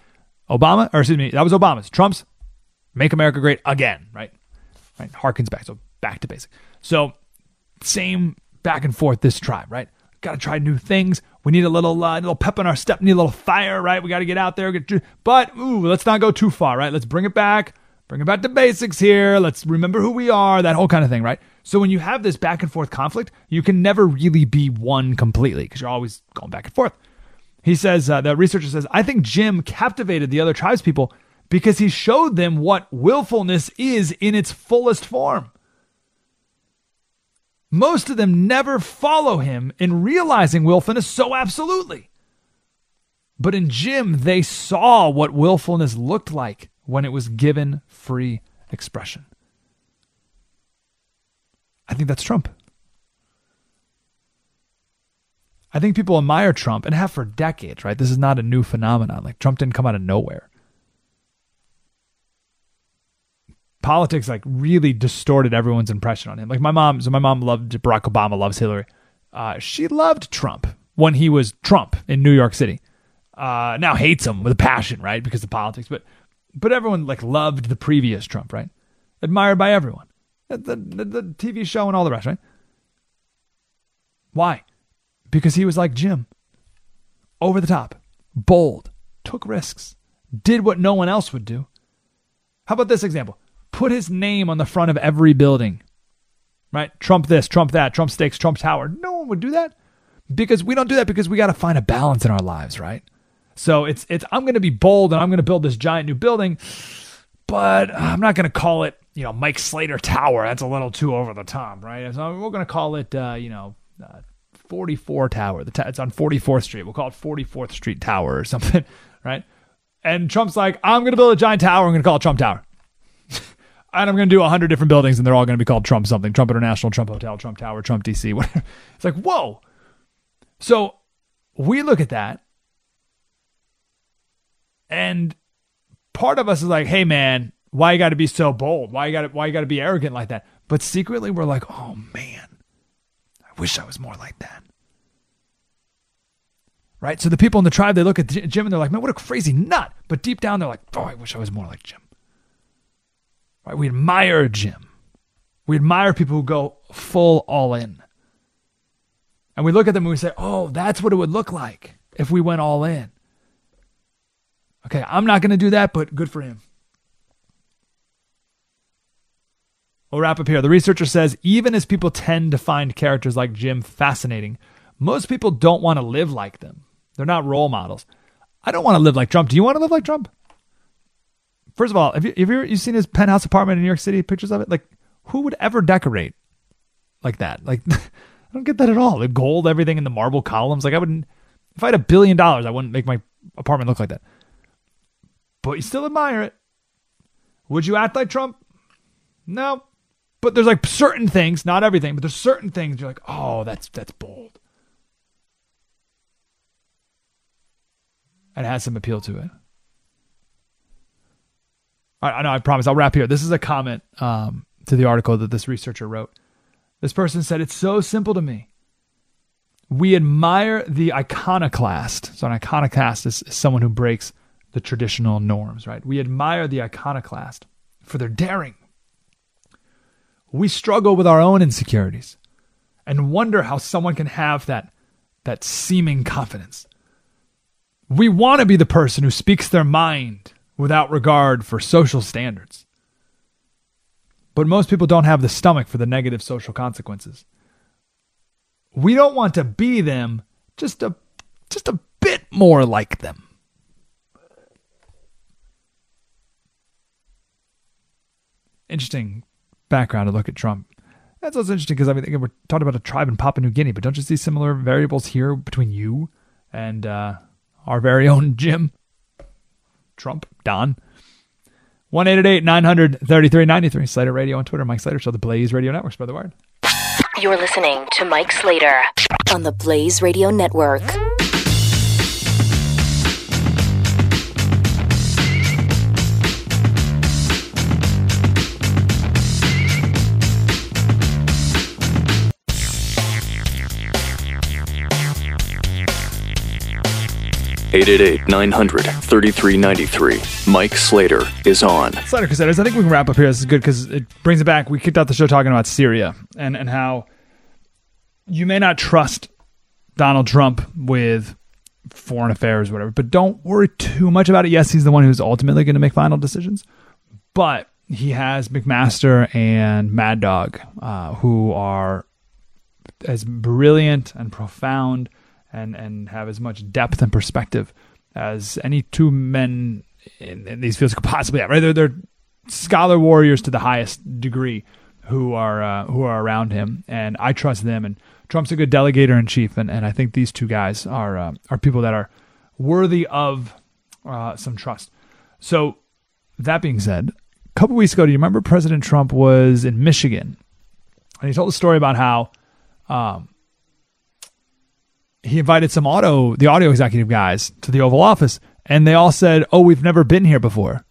Obama, 0.50 0.90
or 0.92 1.00
excuse 1.00 1.16
me, 1.18 1.30
that 1.30 1.42
was 1.42 1.52
Obama's. 1.52 1.88
Trump's 1.88 2.24
make 2.94 3.12
America 3.12 3.40
great 3.40 3.60
again, 3.64 4.08
right? 4.12 4.32
Right. 4.98 5.10
Harkens 5.12 5.48
back. 5.50 5.64
So 5.64 5.78
back 6.00 6.20
to 6.20 6.28
basic. 6.28 6.50
So 6.80 7.12
same 7.82 8.36
back 8.62 8.84
and 8.84 8.96
forth 8.96 9.20
this 9.20 9.38
tribe, 9.38 9.70
right? 9.70 9.88
Got 10.20 10.32
to 10.32 10.38
try 10.38 10.58
new 10.58 10.78
things. 10.78 11.22
We 11.44 11.52
need 11.52 11.64
a 11.64 11.68
little, 11.68 12.02
uh, 12.02 12.14
little 12.14 12.34
pep 12.34 12.58
in 12.58 12.66
our 12.66 12.76
step. 12.76 13.00
Need 13.00 13.12
a 13.12 13.16
little 13.16 13.30
fire, 13.30 13.80
right? 13.80 14.02
We 14.02 14.08
got 14.08 14.20
to 14.20 14.24
get 14.24 14.38
out 14.38 14.56
there. 14.56 14.72
Get, 14.72 15.02
but 15.22 15.56
ooh, 15.56 15.86
let's 15.86 16.06
not 16.06 16.20
go 16.20 16.30
too 16.30 16.50
far, 16.50 16.78
right? 16.78 16.92
Let's 16.92 17.04
bring 17.04 17.24
it 17.24 17.34
back. 17.34 17.74
Bring 18.06 18.20
it 18.20 18.26
back 18.26 18.42
to 18.42 18.48
basics 18.48 18.98
here. 18.98 19.38
Let's 19.38 19.64
remember 19.64 20.00
who 20.00 20.10
we 20.10 20.28
are. 20.28 20.60
That 20.60 20.76
whole 20.76 20.88
kind 20.88 21.04
of 21.04 21.10
thing, 21.10 21.22
right? 21.22 21.40
So 21.62 21.78
when 21.78 21.90
you 21.90 21.98
have 22.00 22.22
this 22.22 22.36
back 22.36 22.62
and 22.62 22.70
forth 22.70 22.90
conflict, 22.90 23.32
you 23.48 23.62
can 23.62 23.80
never 23.80 24.06
really 24.06 24.44
be 24.44 24.68
one 24.68 25.16
completely 25.16 25.64
because 25.64 25.80
you're 25.80 25.90
always 25.90 26.22
going 26.34 26.50
back 26.50 26.66
and 26.66 26.74
forth. 26.74 26.92
He 27.62 27.74
says 27.74 28.10
uh, 28.10 28.20
the 28.20 28.36
researcher 28.36 28.68
says, 28.68 28.86
I 28.90 29.02
think 29.02 29.22
Jim 29.22 29.62
captivated 29.62 30.30
the 30.30 30.40
other 30.40 30.52
tribes 30.52 30.82
people 30.82 31.12
because 31.48 31.78
he 31.78 31.88
showed 31.88 32.36
them 32.36 32.58
what 32.58 32.92
willfulness 32.92 33.70
is 33.78 34.12
in 34.20 34.34
its 34.34 34.52
fullest 34.52 35.06
form. 35.06 35.50
Most 37.70 38.10
of 38.10 38.18
them 38.18 38.46
never 38.46 38.78
follow 38.78 39.38
him 39.38 39.72
in 39.78 40.02
realizing 40.02 40.62
willfulness 40.62 41.06
so 41.06 41.34
absolutely. 41.34 42.10
But 43.40 43.54
in 43.54 43.70
Jim, 43.70 44.18
they 44.18 44.42
saw 44.42 45.08
what 45.08 45.32
willfulness 45.32 45.96
looked 45.96 46.30
like 46.30 46.68
when 46.84 47.04
it 47.04 47.12
was 47.12 47.28
given 47.28 47.80
free 47.86 48.40
expression. 48.70 49.26
I 51.88 51.94
think 51.94 52.08
that's 52.08 52.22
Trump. 52.22 52.48
I 55.72 55.80
think 55.80 55.96
people 55.96 56.16
admire 56.16 56.52
Trump 56.52 56.86
and 56.86 56.94
have 56.94 57.10
for 57.10 57.24
decades, 57.24 57.84
right? 57.84 57.98
This 57.98 58.10
is 58.10 58.18
not 58.18 58.38
a 58.38 58.42
new 58.42 58.62
phenomenon. 58.62 59.24
Like 59.24 59.38
Trump 59.38 59.58
didn't 59.58 59.74
come 59.74 59.86
out 59.86 59.96
of 59.96 60.02
nowhere. 60.02 60.48
politics 63.84 64.28
like 64.28 64.42
really 64.46 64.92
distorted 64.92 65.52
everyone's 65.54 65.90
impression 65.90 66.32
on 66.32 66.38
him. 66.38 66.48
Like 66.48 66.60
my 66.60 66.70
mom, 66.72 67.00
so 67.02 67.10
my 67.10 67.18
mom 67.18 67.40
loved 67.40 67.70
Barack 67.82 68.02
Obama, 68.02 68.36
loves 68.36 68.58
Hillary. 68.58 68.86
Uh, 69.32 69.58
she 69.58 69.86
loved 69.86 70.30
Trump 70.32 70.66
when 70.94 71.14
he 71.14 71.28
was 71.28 71.52
Trump 71.62 71.94
in 72.08 72.22
New 72.22 72.32
York 72.32 72.54
City. 72.54 72.80
Uh, 73.36 73.76
now 73.78 73.94
hates 73.94 74.26
him 74.26 74.42
with 74.42 74.52
a 74.52 74.56
passion, 74.56 75.02
right? 75.02 75.22
Because 75.22 75.44
of 75.44 75.50
politics, 75.50 75.88
but 75.88 76.02
but 76.54 76.72
everyone 76.72 77.06
like 77.06 77.22
loved 77.22 77.68
the 77.68 77.76
previous 77.76 78.26
Trump, 78.26 78.52
right? 78.52 78.68
Admired 79.22 79.58
by 79.58 79.72
everyone. 79.72 80.06
The, 80.48 80.76
the, 80.76 81.04
the 81.04 81.22
TV 81.22 81.66
show 81.66 81.88
and 81.88 81.96
all 81.96 82.04
the 82.04 82.10
rest, 82.10 82.26
right? 82.26 82.38
Why? 84.32 84.62
Because 85.30 85.54
he 85.54 85.64
was 85.64 85.76
like 85.76 85.94
Jim. 85.94 86.26
Over 87.40 87.60
the 87.60 87.66
top, 87.66 87.96
bold, 88.34 88.90
took 89.24 89.46
risks, 89.46 89.96
did 90.42 90.64
what 90.64 90.78
no 90.78 90.94
one 90.94 91.08
else 91.08 91.32
would 91.32 91.44
do. 91.44 91.66
How 92.66 92.74
about 92.74 92.88
this 92.88 93.04
example? 93.04 93.38
Put 93.72 93.92
his 93.92 94.08
name 94.08 94.48
on 94.48 94.58
the 94.58 94.66
front 94.66 94.90
of 94.90 94.96
every 94.98 95.32
building. 95.32 95.82
Right? 96.72 96.90
Trump 97.00 97.26
this, 97.26 97.48
Trump 97.48 97.72
that, 97.72 97.94
Trump 97.94 98.10
steaks, 98.10 98.38
Trump 98.38 98.58
tower. 98.58 98.88
No 98.88 99.12
one 99.12 99.28
would 99.28 99.40
do 99.40 99.50
that. 99.50 99.76
Because 100.32 100.64
we 100.64 100.74
don't 100.74 100.88
do 100.88 100.96
that 100.96 101.06
because 101.06 101.28
we 101.28 101.36
got 101.36 101.48
to 101.48 101.54
find 101.54 101.76
a 101.76 101.82
balance 101.82 102.24
in 102.24 102.30
our 102.30 102.38
lives, 102.38 102.80
right? 102.80 103.02
So 103.54 103.84
it's 103.84 104.06
it's 104.08 104.24
I'm 104.32 104.42
going 104.42 104.54
to 104.54 104.60
be 104.60 104.70
bold 104.70 105.12
and 105.12 105.22
I'm 105.22 105.28
going 105.28 105.38
to 105.38 105.44
build 105.44 105.62
this 105.62 105.76
giant 105.76 106.06
new 106.06 106.14
building, 106.14 106.58
but 107.46 107.94
I'm 107.94 108.20
not 108.20 108.34
going 108.34 108.44
to 108.44 108.50
call 108.50 108.84
it, 108.84 108.98
you 109.14 109.22
know, 109.22 109.32
Mike 109.32 109.58
Slater 109.58 109.98
Tower. 109.98 110.46
That's 110.46 110.62
a 110.62 110.66
little 110.66 110.90
too 110.90 111.14
over 111.14 111.34
the 111.34 111.44
top, 111.44 111.84
right? 111.84 112.12
So 112.14 112.38
we're 112.38 112.50
going 112.50 112.66
to 112.66 112.72
call 112.72 112.96
it 112.96 113.14
uh, 113.14 113.36
you 113.38 113.50
know, 113.50 113.74
uh, 114.02 114.20
44 114.68 115.28
Tower. 115.28 115.64
The 115.64 115.88
it's 115.88 115.98
on 115.98 116.10
44th 116.10 116.64
Street. 116.64 116.82
We'll 116.82 116.92
call 116.92 117.08
it 117.08 117.14
44th 117.14 117.72
Street 117.72 118.00
Tower 118.00 118.38
or 118.38 118.44
something, 118.44 118.84
right? 119.24 119.44
And 120.04 120.30
Trump's 120.30 120.56
like, 120.56 120.78
I'm 120.84 121.02
going 121.02 121.12
to 121.12 121.16
build 121.16 121.32
a 121.32 121.36
giant 121.36 121.62
tower. 121.62 121.86
I'm 121.86 121.92
going 121.92 122.02
to 122.02 122.06
call 122.06 122.16
it 122.16 122.22
Trump 122.22 122.38
Tower. 122.38 122.62
and 123.30 124.10
I'm 124.10 124.14
going 124.14 124.28
to 124.28 124.34
do 124.34 124.40
100 124.40 124.68
different 124.68 124.90
buildings, 124.90 125.18
and 125.18 125.26
they're 125.26 125.34
all 125.34 125.46
going 125.46 125.58
to 125.58 125.62
be 125.62 125.64
called 125.64 125.84
Trump 125.84 126.06
something 126.06 126.32
Trump 126.32 126.50
International, 126.50 126.90
Trump 126.90 127.08
Hotel, 127.08 127.38
Trump 127.38 127.56
Tower, 127.56 127.80
Trump 127.80 128.04
DC, 128.04 128.34
whatever. 128.34 128.62
It's 128.94 129.04
like, 129.04 129.14
whoa. 129.14 129.60
So 130.60 130.96
we 131.56 131.82
look 131.82 132.00
at 132.00 132.10
that, 132.10 132.43
and 134.94 135.34
part 136.12 136.38
of 136.38 136.48
us 136.48 136.62
is 136.62 136.68
like, 136.68 136.86
hey, 136.86 137.04
man, 137.04 137.52
why 137.70 137.92
you 137.92 137.98
got 137.98 138.10
to 138.10 138.16
be 138.16 138.26
so 138.26 138.52
bold? 138.52 138.92
Why 138.92 139.06
you 139.06 139.12
got 139.12 139.22
to 139.22 139.28
why 139.28 139.46
you 139.46 139.52
got 139.52 139.60
to 139.60 139.66
be 139.66 139.80
arrogant 139.80 140.14
like 140.14 140.28
that? 140.28 140.46
But 140.68 140.80
secretly, 140.80 141.30
we're 141.30 141.44
like, 141.44 141.70
oh 141.70 141.96
man, 142.14 142.58
I 143.42 143.60
wish 143.60 143.78
I 143.78 143.84
was 143.84 143.98
more 143.98 144.14
like 144.14 144.38
that. 144.38 144.62
Right? 147.00 147.20
So 147.20 147.28
the 147.28 147.36
people 147.36 147.58
in 147.58 147.64
the 147.64 147.70
tribe, 147.70 147.96
they 147.96 148.02
look 148.02 148.18
at 148.18 148.28
Jim 148.28 148.64
and 148.64 148.72
they're 148.72 148.78
like, 148.78 148.90
man, 148.90 149.02
what 149.02 149.10
a 149.10 149.14
crazy 149.14 149.52
nut. 149.52 149.92
But 150.08 150.22
deep 150.22 150.40
down, 150.40 150.60
they're 150.60 150.68
like, 150.68 150.80
oh, 150.96 151.02
I 151.02 151.14
wish 151.14 151.34
I 151.34 151.38
was 151.38 151.52
more 151.52 151.66
like 151.66 151.82
Jim. 151.82 152.00
Right? 153.66 153.76
We 153.76 153.88
admire 153.88 154.48
Jim. 154.48 154.88
We 155.66 155.76
admire 155.76 156.14
people 156.14 156.36
who 156.36 156.42
go 156.42 156.76
full 156.92 157.44
all 157.46 157.74
in. 157.74 158.02
And 159.56 159.66
we 159.66 159.72
look 159.72 159.86
at 159.86 159.94
them 159.94 160.04
and 160.04 160.10
we 160.10 160.16
say, 160.16 160.32
oh, 160.38 160.68
that's 160.68 161.02
what 161.02 161.12
it 161.12 161.16
would 161.16 161.30
look 161.30 161.52
like 161.52 161.96
if 162.16 162.30
we 162.30 162.40
went 162.40 162.60
all 162.60 162.84
in. 162.84 163.10
Okay, 164.86 165.04
I'm 165.06 165.24
not 165.24 165.40
going 165.40 165.50
to 165.50 165.56
do 165.56 165.70
that, 165.70 165.92
but 165.92 166.14
good 166.14 166.30
for 166.30 166.42
him. 166.42 166.60
We'll 170.10 170.20
wrap 170.20 170.38
up 170.38 170.46
here. 170.46 170.62
The 170.62 170.70
researcher 170.70 171.06
says 171.06 171.36
even 171.42 171.74
as 171.74 171.84
people 171.84 172.10
tend 172.10 172.52
to 172.52 172.58
find 172.58 172.94
characters 172.94 173.36
like 173.36 173.52
Jim 173.52 173.82
fascinating, 173.82 174.58
most 174.98 175.26
people 175.26 175.50
don't 175.50 175.82
want 175.82 175.98
to 175.98 176.04
live 176.04 176.30
like 176.32 176.60
them. 176.60 176.84
They're 177.16 177.26
not 177.26 177.44
role 177.44 177.68
models. 177.68 178.06
I 178.62 178.70
don't 178.70 178.84
want 178.84 178.94
to 178.96 179.02
live 179.02 179.16
like 179.16 179.30
Trump. 179.30 179.48
Do 179.48 179.56
you 179.56 179.64
want 179.64 179.76
to 179.76 179.80
live 179.80 179.90
like 179.90 180.04
Trump? 180.04 180.30
First 181.74 181.90
of 181.90 181.96
all, 181.96 182.12
have 182.12 182.24
you 182.24 182.32
have 182.36 182.48
you, 182.48 182.62
you 182.62 182.76
seen 182.76 182.94
his 182.94 183.06
penthouse 183.06 183.44
apartment 183.44 183.78
in 183.78 183.82
New 183.82 183.88
York 183.88 183.98
City? 183.98 184.22
Pictures 184.22 184.52
of 184.52 184.60
it. 184.60 184.68
Like, 184.68 184.86
who 185.24 185.40
would 185.40 185.56
ever 185.58 185.82
decorate 185.82 186.34
like 187.22 187.38
that? 187.38 187.64
Like, 187.64 187.80
I 187.90 187.98
don't 188.52 188.64
get 188.64 188.78
that 188.78 188.90
at 188.90 188.96
all. 188.96 189.18
The 189.18 189.28
gold, 189.28 189.66
everything 189.66 189.98
in 189.98 190.04
the 190.04 190.10
marble 190.10 190.42
columns. 190.42 190.84
Like, 190.84 190.94
I 190.94 190.98
wouldn't. 190.98 191.24
If 191.74 191.82
I 191.82 191.88
had 191.88 191.94
a 191.96 191.98
billion 191.98 192.36
dollars, 192.36 192.66
I 192.66 192.70
wouldn't 192.70 192.92
make 192.92 193.06
my 193.06 193.20
apartment 193.58 193.88
look 193.88 193.98
like 193.98 194.10
that. 194.10 194.22
But 195.64 195.72
you 195.72 195.82
still 195.82 196.04
admire 196.04 196.42
it. 196.42 196.54
Would 197.70 197.86
you 197.86 197.96
act 197.96 198.14
like 198.14 198.28
Trump? 198.28 198.62
No. 199.46 199.82
But 200.42 200.54
there's 200.54 200.66
like 200.66 200.84
certain 200.86 201.26
things, 201.26 201.64
not 201.64 201.82
everything, 201.82 202.14
but 202.14 202.20
there's 202.20 202.36
certain 202.36 202.70
things 202.70 203.00
you're 203.00 203.08
like, 203.08 203.22
oh, 203.26 203.64
that's 203.64 203.88
that's 203.88 204.12
bold. 204.12 204.60
And 208.54 208.66
it 208.66 208.68
has 208.68 208.84
some 208.84 208.94
appeal 208.94 209.22
to 209.22 209.38
it. 209.38 209.50
All 212.22 212.30
right, 212.30 212.38
I 212.38 212.42
know, 212.42 212.50
I 212.50 212.58
promise. 212.58 212.86
I'll 212.86 212.94
wrap 212.94 213.14
here. 213.14 213.26
This 213.26 213.42
is 213.42 213.50
a 213.50 213.58
comment 213.58 214.02
um, 214.20 214.66
to 214.86 214.96
the 214.96 215.06
article 215.06 215.38
that 215.38 215.50
this 215.50 215.66
researcher 215.66 216.06
wrote. 216.06 216.30
This 217.00 217.14
person 217.14 217.42
said, 217.42 217.62
It's 217.62 217.74
so 217.74 218.02
simple 218.02 218.34
to 218.34 218.42
me. 218.42 218.68
We 219.88 220.14
admire 220.14 220.84
the 220.86 221.14
iconoclast. 221.14 222.36
So, 222.36 222.46
an 222.46 222.52
iconoclast 222.52 223.24
is, 223.24 223.42
is 223.42 223.54
someone 223.54 223.80
who 223.80 223.88
breaks 223.88 224.34
the 224.74 224.80
traditional 224.80 225.40
norms, 225.40 225.86
right? 225.86 226.04
We 226.04 226.20
admire 226.20 226.68
the 226.68 226.82
iconoclast 226.82 227.66
for 228.02 228.18
their 228.18 228.28
daring, 228.28 228.74
we 230.52 230.68
struggle 230.68 231.16
with 231.16 231.26
our 231.26 231.40
own 231.40 231.62
insecurities 231.62 232.36
and 233.06 233.32
wonder 233.32 233.64
how 233.64 233.78
someone 233.78 234.14
can 234.14 234.26
have 234.26 234.66
that, 234.66 234.92
that 235.44 235.64
seeming 235.64 236.22
confidence. 236.22 236.86
We 238.08 238.28
want 238.28 238.60
to 238.60 238.66
be 238.66 238.76
the 238.76 238.86
person 238.86 239.24
who 239.24 239.30
speaks 239.30 239.68
their 239.68 239.84
mind 239.84 240.52
without 240.76 241.10
regard 241.10 241.64
for 241.64 241.80
social 241.80 242.20
standards. 242.20 242.86
But 244.54 244.68
most 244.68 244.88
people 244.90 245.06
don't 245.06 245.24
have 245.24 245.42
the 245.42 245.48
stomach 245.48 245.88
for 245.88 245.98
the 245.98 246.06
negative 246.06 246.42
social 246.42 246.72
consequences. 246.72 247.44
We 248.94 249.14
don't 249.14 249.34
want 249.34 249.54
to 249.54 249.64
be 249.64 250.00
them, 250.00 250.42
just 250.76 251.02
a 251.02 251.16
just 251.70 251.88
a 251.88 251.98
bit 252.20 252.42
more 252.52 252.84
like 252.84 253.18
them. 253.18 253.43
Interesting 258.94 259.42
background 259.88 260.28
to 260.28 260.30
look 260.32 260.48
at 260.48 260.54
Trump. 260.54 260.86
That's 261.40 261.56
also 261.56 261.72
interesting 261.72 261.96
because 261.96 262.06
I 262.06 262.12
mean 262.12 262.40
we're 262.40 262.52
talking 262.68 262.86
about 262.86 262.94
a 262.94 263.00
tribe 263.00 263.26
in 263.26 263.36
Papua 263.36 263.60
New 263.66 263.72
Guinea, 263.72 263.90
but 263.90 264.04
don't 264.04 264.16
you 264.16 264.22
see 264.22 264.36
similar 264.36 264.72
variables 264.72 265.26
here 265.26 265.56
between 265.56 265.90
you 265.90 266.28
and 266.72 267.04
uh, 267.04 267.34
our 267.88 268.00
very 268.00 268.28
own 268.28 268.54
Jim 268.56 268.92
Trump 270.16 270.46
Don? 270.62 270.96
One 272.10 272.28
eight 272.28 272.38
eight 272.38 272.46
eight 272.46 272.62
nine 272.62 272.84
hundred 272.84 273.18
thirty 273.18 273.48
three 273.48 273.64
ninety 273.64 273.88
three. 273.88 274.06
Slater 274.06 274.32
Radio 274.32 274.58
on 274.58 274.64
Twitter. 274.64 274.84
Mike 274.84 275.00
Slater. 275.00 275.18
Show 275.18 275.32
the 275.32 275.38
Blaze 275.38 275.72
Radio 275.72 275.90
Network. 275.90 276.12
Spread 276.12 276.28
the 276.28 276.34
word. 276.34 276.52
You're 277.40 277.56
listening 277.56 278.06
to 278.12 278.24
Mike 278.24 278.52
Slater 278.52 279.02
on 279.52 279.64
the 279.64 279.72
Blaze 279.72 280.22
Radio 280.22 280.50
Network. 280.50 281.02
888 297.94 298.48
900 298.48 299.02
3393. 299.04 300.72
Mike 300.72 300.96
Slater 300.96 301.42
is 301.64 301.84
on. 301.84 302.12
Slater 302.26 302.48
Crusaders, 302.48 302.80
I 302.80 302.82
think 302.82 302.96
we 302.96 303.02
can 303.02 303.10
wrap 303.10 303.28
up 303.28 303.36
here. 303.36 303.46
This 303.46 303.60
is 303.60 303.66
good 303.66 303.80
because 303.82 304.06
it 304.06 304.24
brings 304.42 304.60
it 304.60 304.64
back. 304.64 304.90
We 304.90 304.98
kicked 304.98 305.16
out 305.16 305.28
the 305.28 305.34
show 305.34 305.46
talking 305.46 305.70
about 305.70 305.86
Syria 305.86 306.34
and, 306.58 306.76
and 306.76 306.90
how 306.90 307.26
you 308.48 308.66
may 308.66 308.80
not 308.80 308.98
trust 308.98 309.48
Donald 310.16 310.48
Trump 310.48 310.84
with 310.96 311.54
foreign 312.10 312.50
affairs, 312.50 312.90
whatever, 312.90 313.12
but 313.12 313.30
don't 313.30 313.64
worry 313.64 313.88
too 313.88 314.28
much 314.28 314.48
about 314.48 314.66
it. 314.66 314.72
Yes, 314.72 314.90
he's 314.90 315.04
the 315.04 315.12
one 315.12 315.22
who's 315.22 315.40
ultimately 315.40 315.84
going 315.84 315.94
to 315.94 316.00
make 316.00 316.14
final 316.14 316.36
decisions, 316.36 316.82
but 317.54 317.88
he 318.08 318.30
has 318.30 318.68
McMaster 318.70 319.54
and 319.54 320.12
Mad 320.12 320.40
Dog, 320.40 320.80
uh, 321.00 321.34
who 321.34 321.70
are 321.70 322.26
as 323.24 323.44
brilliant 323.44 324.34
and 324.34 324.50
profound 324.50 325.28
and 325.74 325.94
and 325.96 326.28
have 326.28 326.48
as 326.48 326.60
much 326.60 326.90
depth 326.90 327.20
and 327.20 327.32
perspective 327.32 327.92
as 328.34 328.78
any 328.84 329.02
two 329.02 329.30
men 329.30 330.04
in, 330.38 330.66
in 330.66 330.80
these 330.80 330.96
fields 330.96 331.14
could 331.14 331.24
possibly 331.24 331.60
have. 331.60 331.70
Right? 331.70 331.80
They're, 331.80 331.92
they're 331.92 332.14
scholar 332.68 333.18
warriors 333.18 333.60
to 333.62 333.70
the 333.70 333.80
highest 333.80 334.40
degree 334.40 334.84
who 335.24 335.54
are 335.54 335.82
uh, 335.82 336.04
who 336.06 336.22
are 336.22 336.42
around 336.42 336.72
him, 336.72 337.04
and 337.08 337.36
I 337.40 337.52
trust 337.52 337.84
them. 337.84 338.04
And 338.04 338.18
Trump's 338.48 338.72
a 338.72 338.76
good 338.76 338.90
delegator 338.90 339.38
in 339.38 339.46
chief, 339.46 339.76
and, 339.76 339.90
and 339.90 340.06
I 340.06 340.12
think 340.12 340.32
these 340.32 340.52
two 340.52 340.66
guys 340.66 341.06
are 341.06 341.36
uh, 341.36 341.52
are 341.70 341.78
people 341.78 342.02
that 342.02 342.14
are 342.14 342.30
worthy 342.78 343.26
of 343.26 343.74
uh, 344.24 344.56
some 344.56 344.76
trust. 344.76 345.10
So 345.60 345.98
that 346.58 346.82
being 346.82 347.00
said, 347.00 347.30
a 347.30 347.72
couple 347.80 347.96
weeks 347.96 348.12
ago, 348.12 348.26
do 348.26 348.32
you 348.32 348.38
remember 348.38 348.60
President 348.60 349.02
Trump 349.02 349.32
was 349.32 349.84
in 349.84 350.02
Michigan, 350.02 350.56
and 351.40 351.48
he 351.48 351.54
told 351.54 351.68
a 351.68 351.72
story 351.72 351.96
about 351.96 352.16
how 352.16 352.50
um, 353.08 353.48
he 355.44 355.58
invited 355.58 355.90
some 355.90 356.06
auto 356.06 356.56
the 356.56 356.66
audio 356.66 356.90
executive 356.90 357.28
guys 357.28 357.72
to 357.82 357.90
the 357.90 358.00
Oval 358.00 358.22
Office, 358.22 358.60
and 358.86 359.06
they 359.06 359.14
all 359.14 359.32
said, 359.32 359.64
"Oh, 359.70 359.80
we've 359.80 360.02
never 360.02 360.24
been 360.24 360.44
here 360.44 360.60
before." 360.60 361.04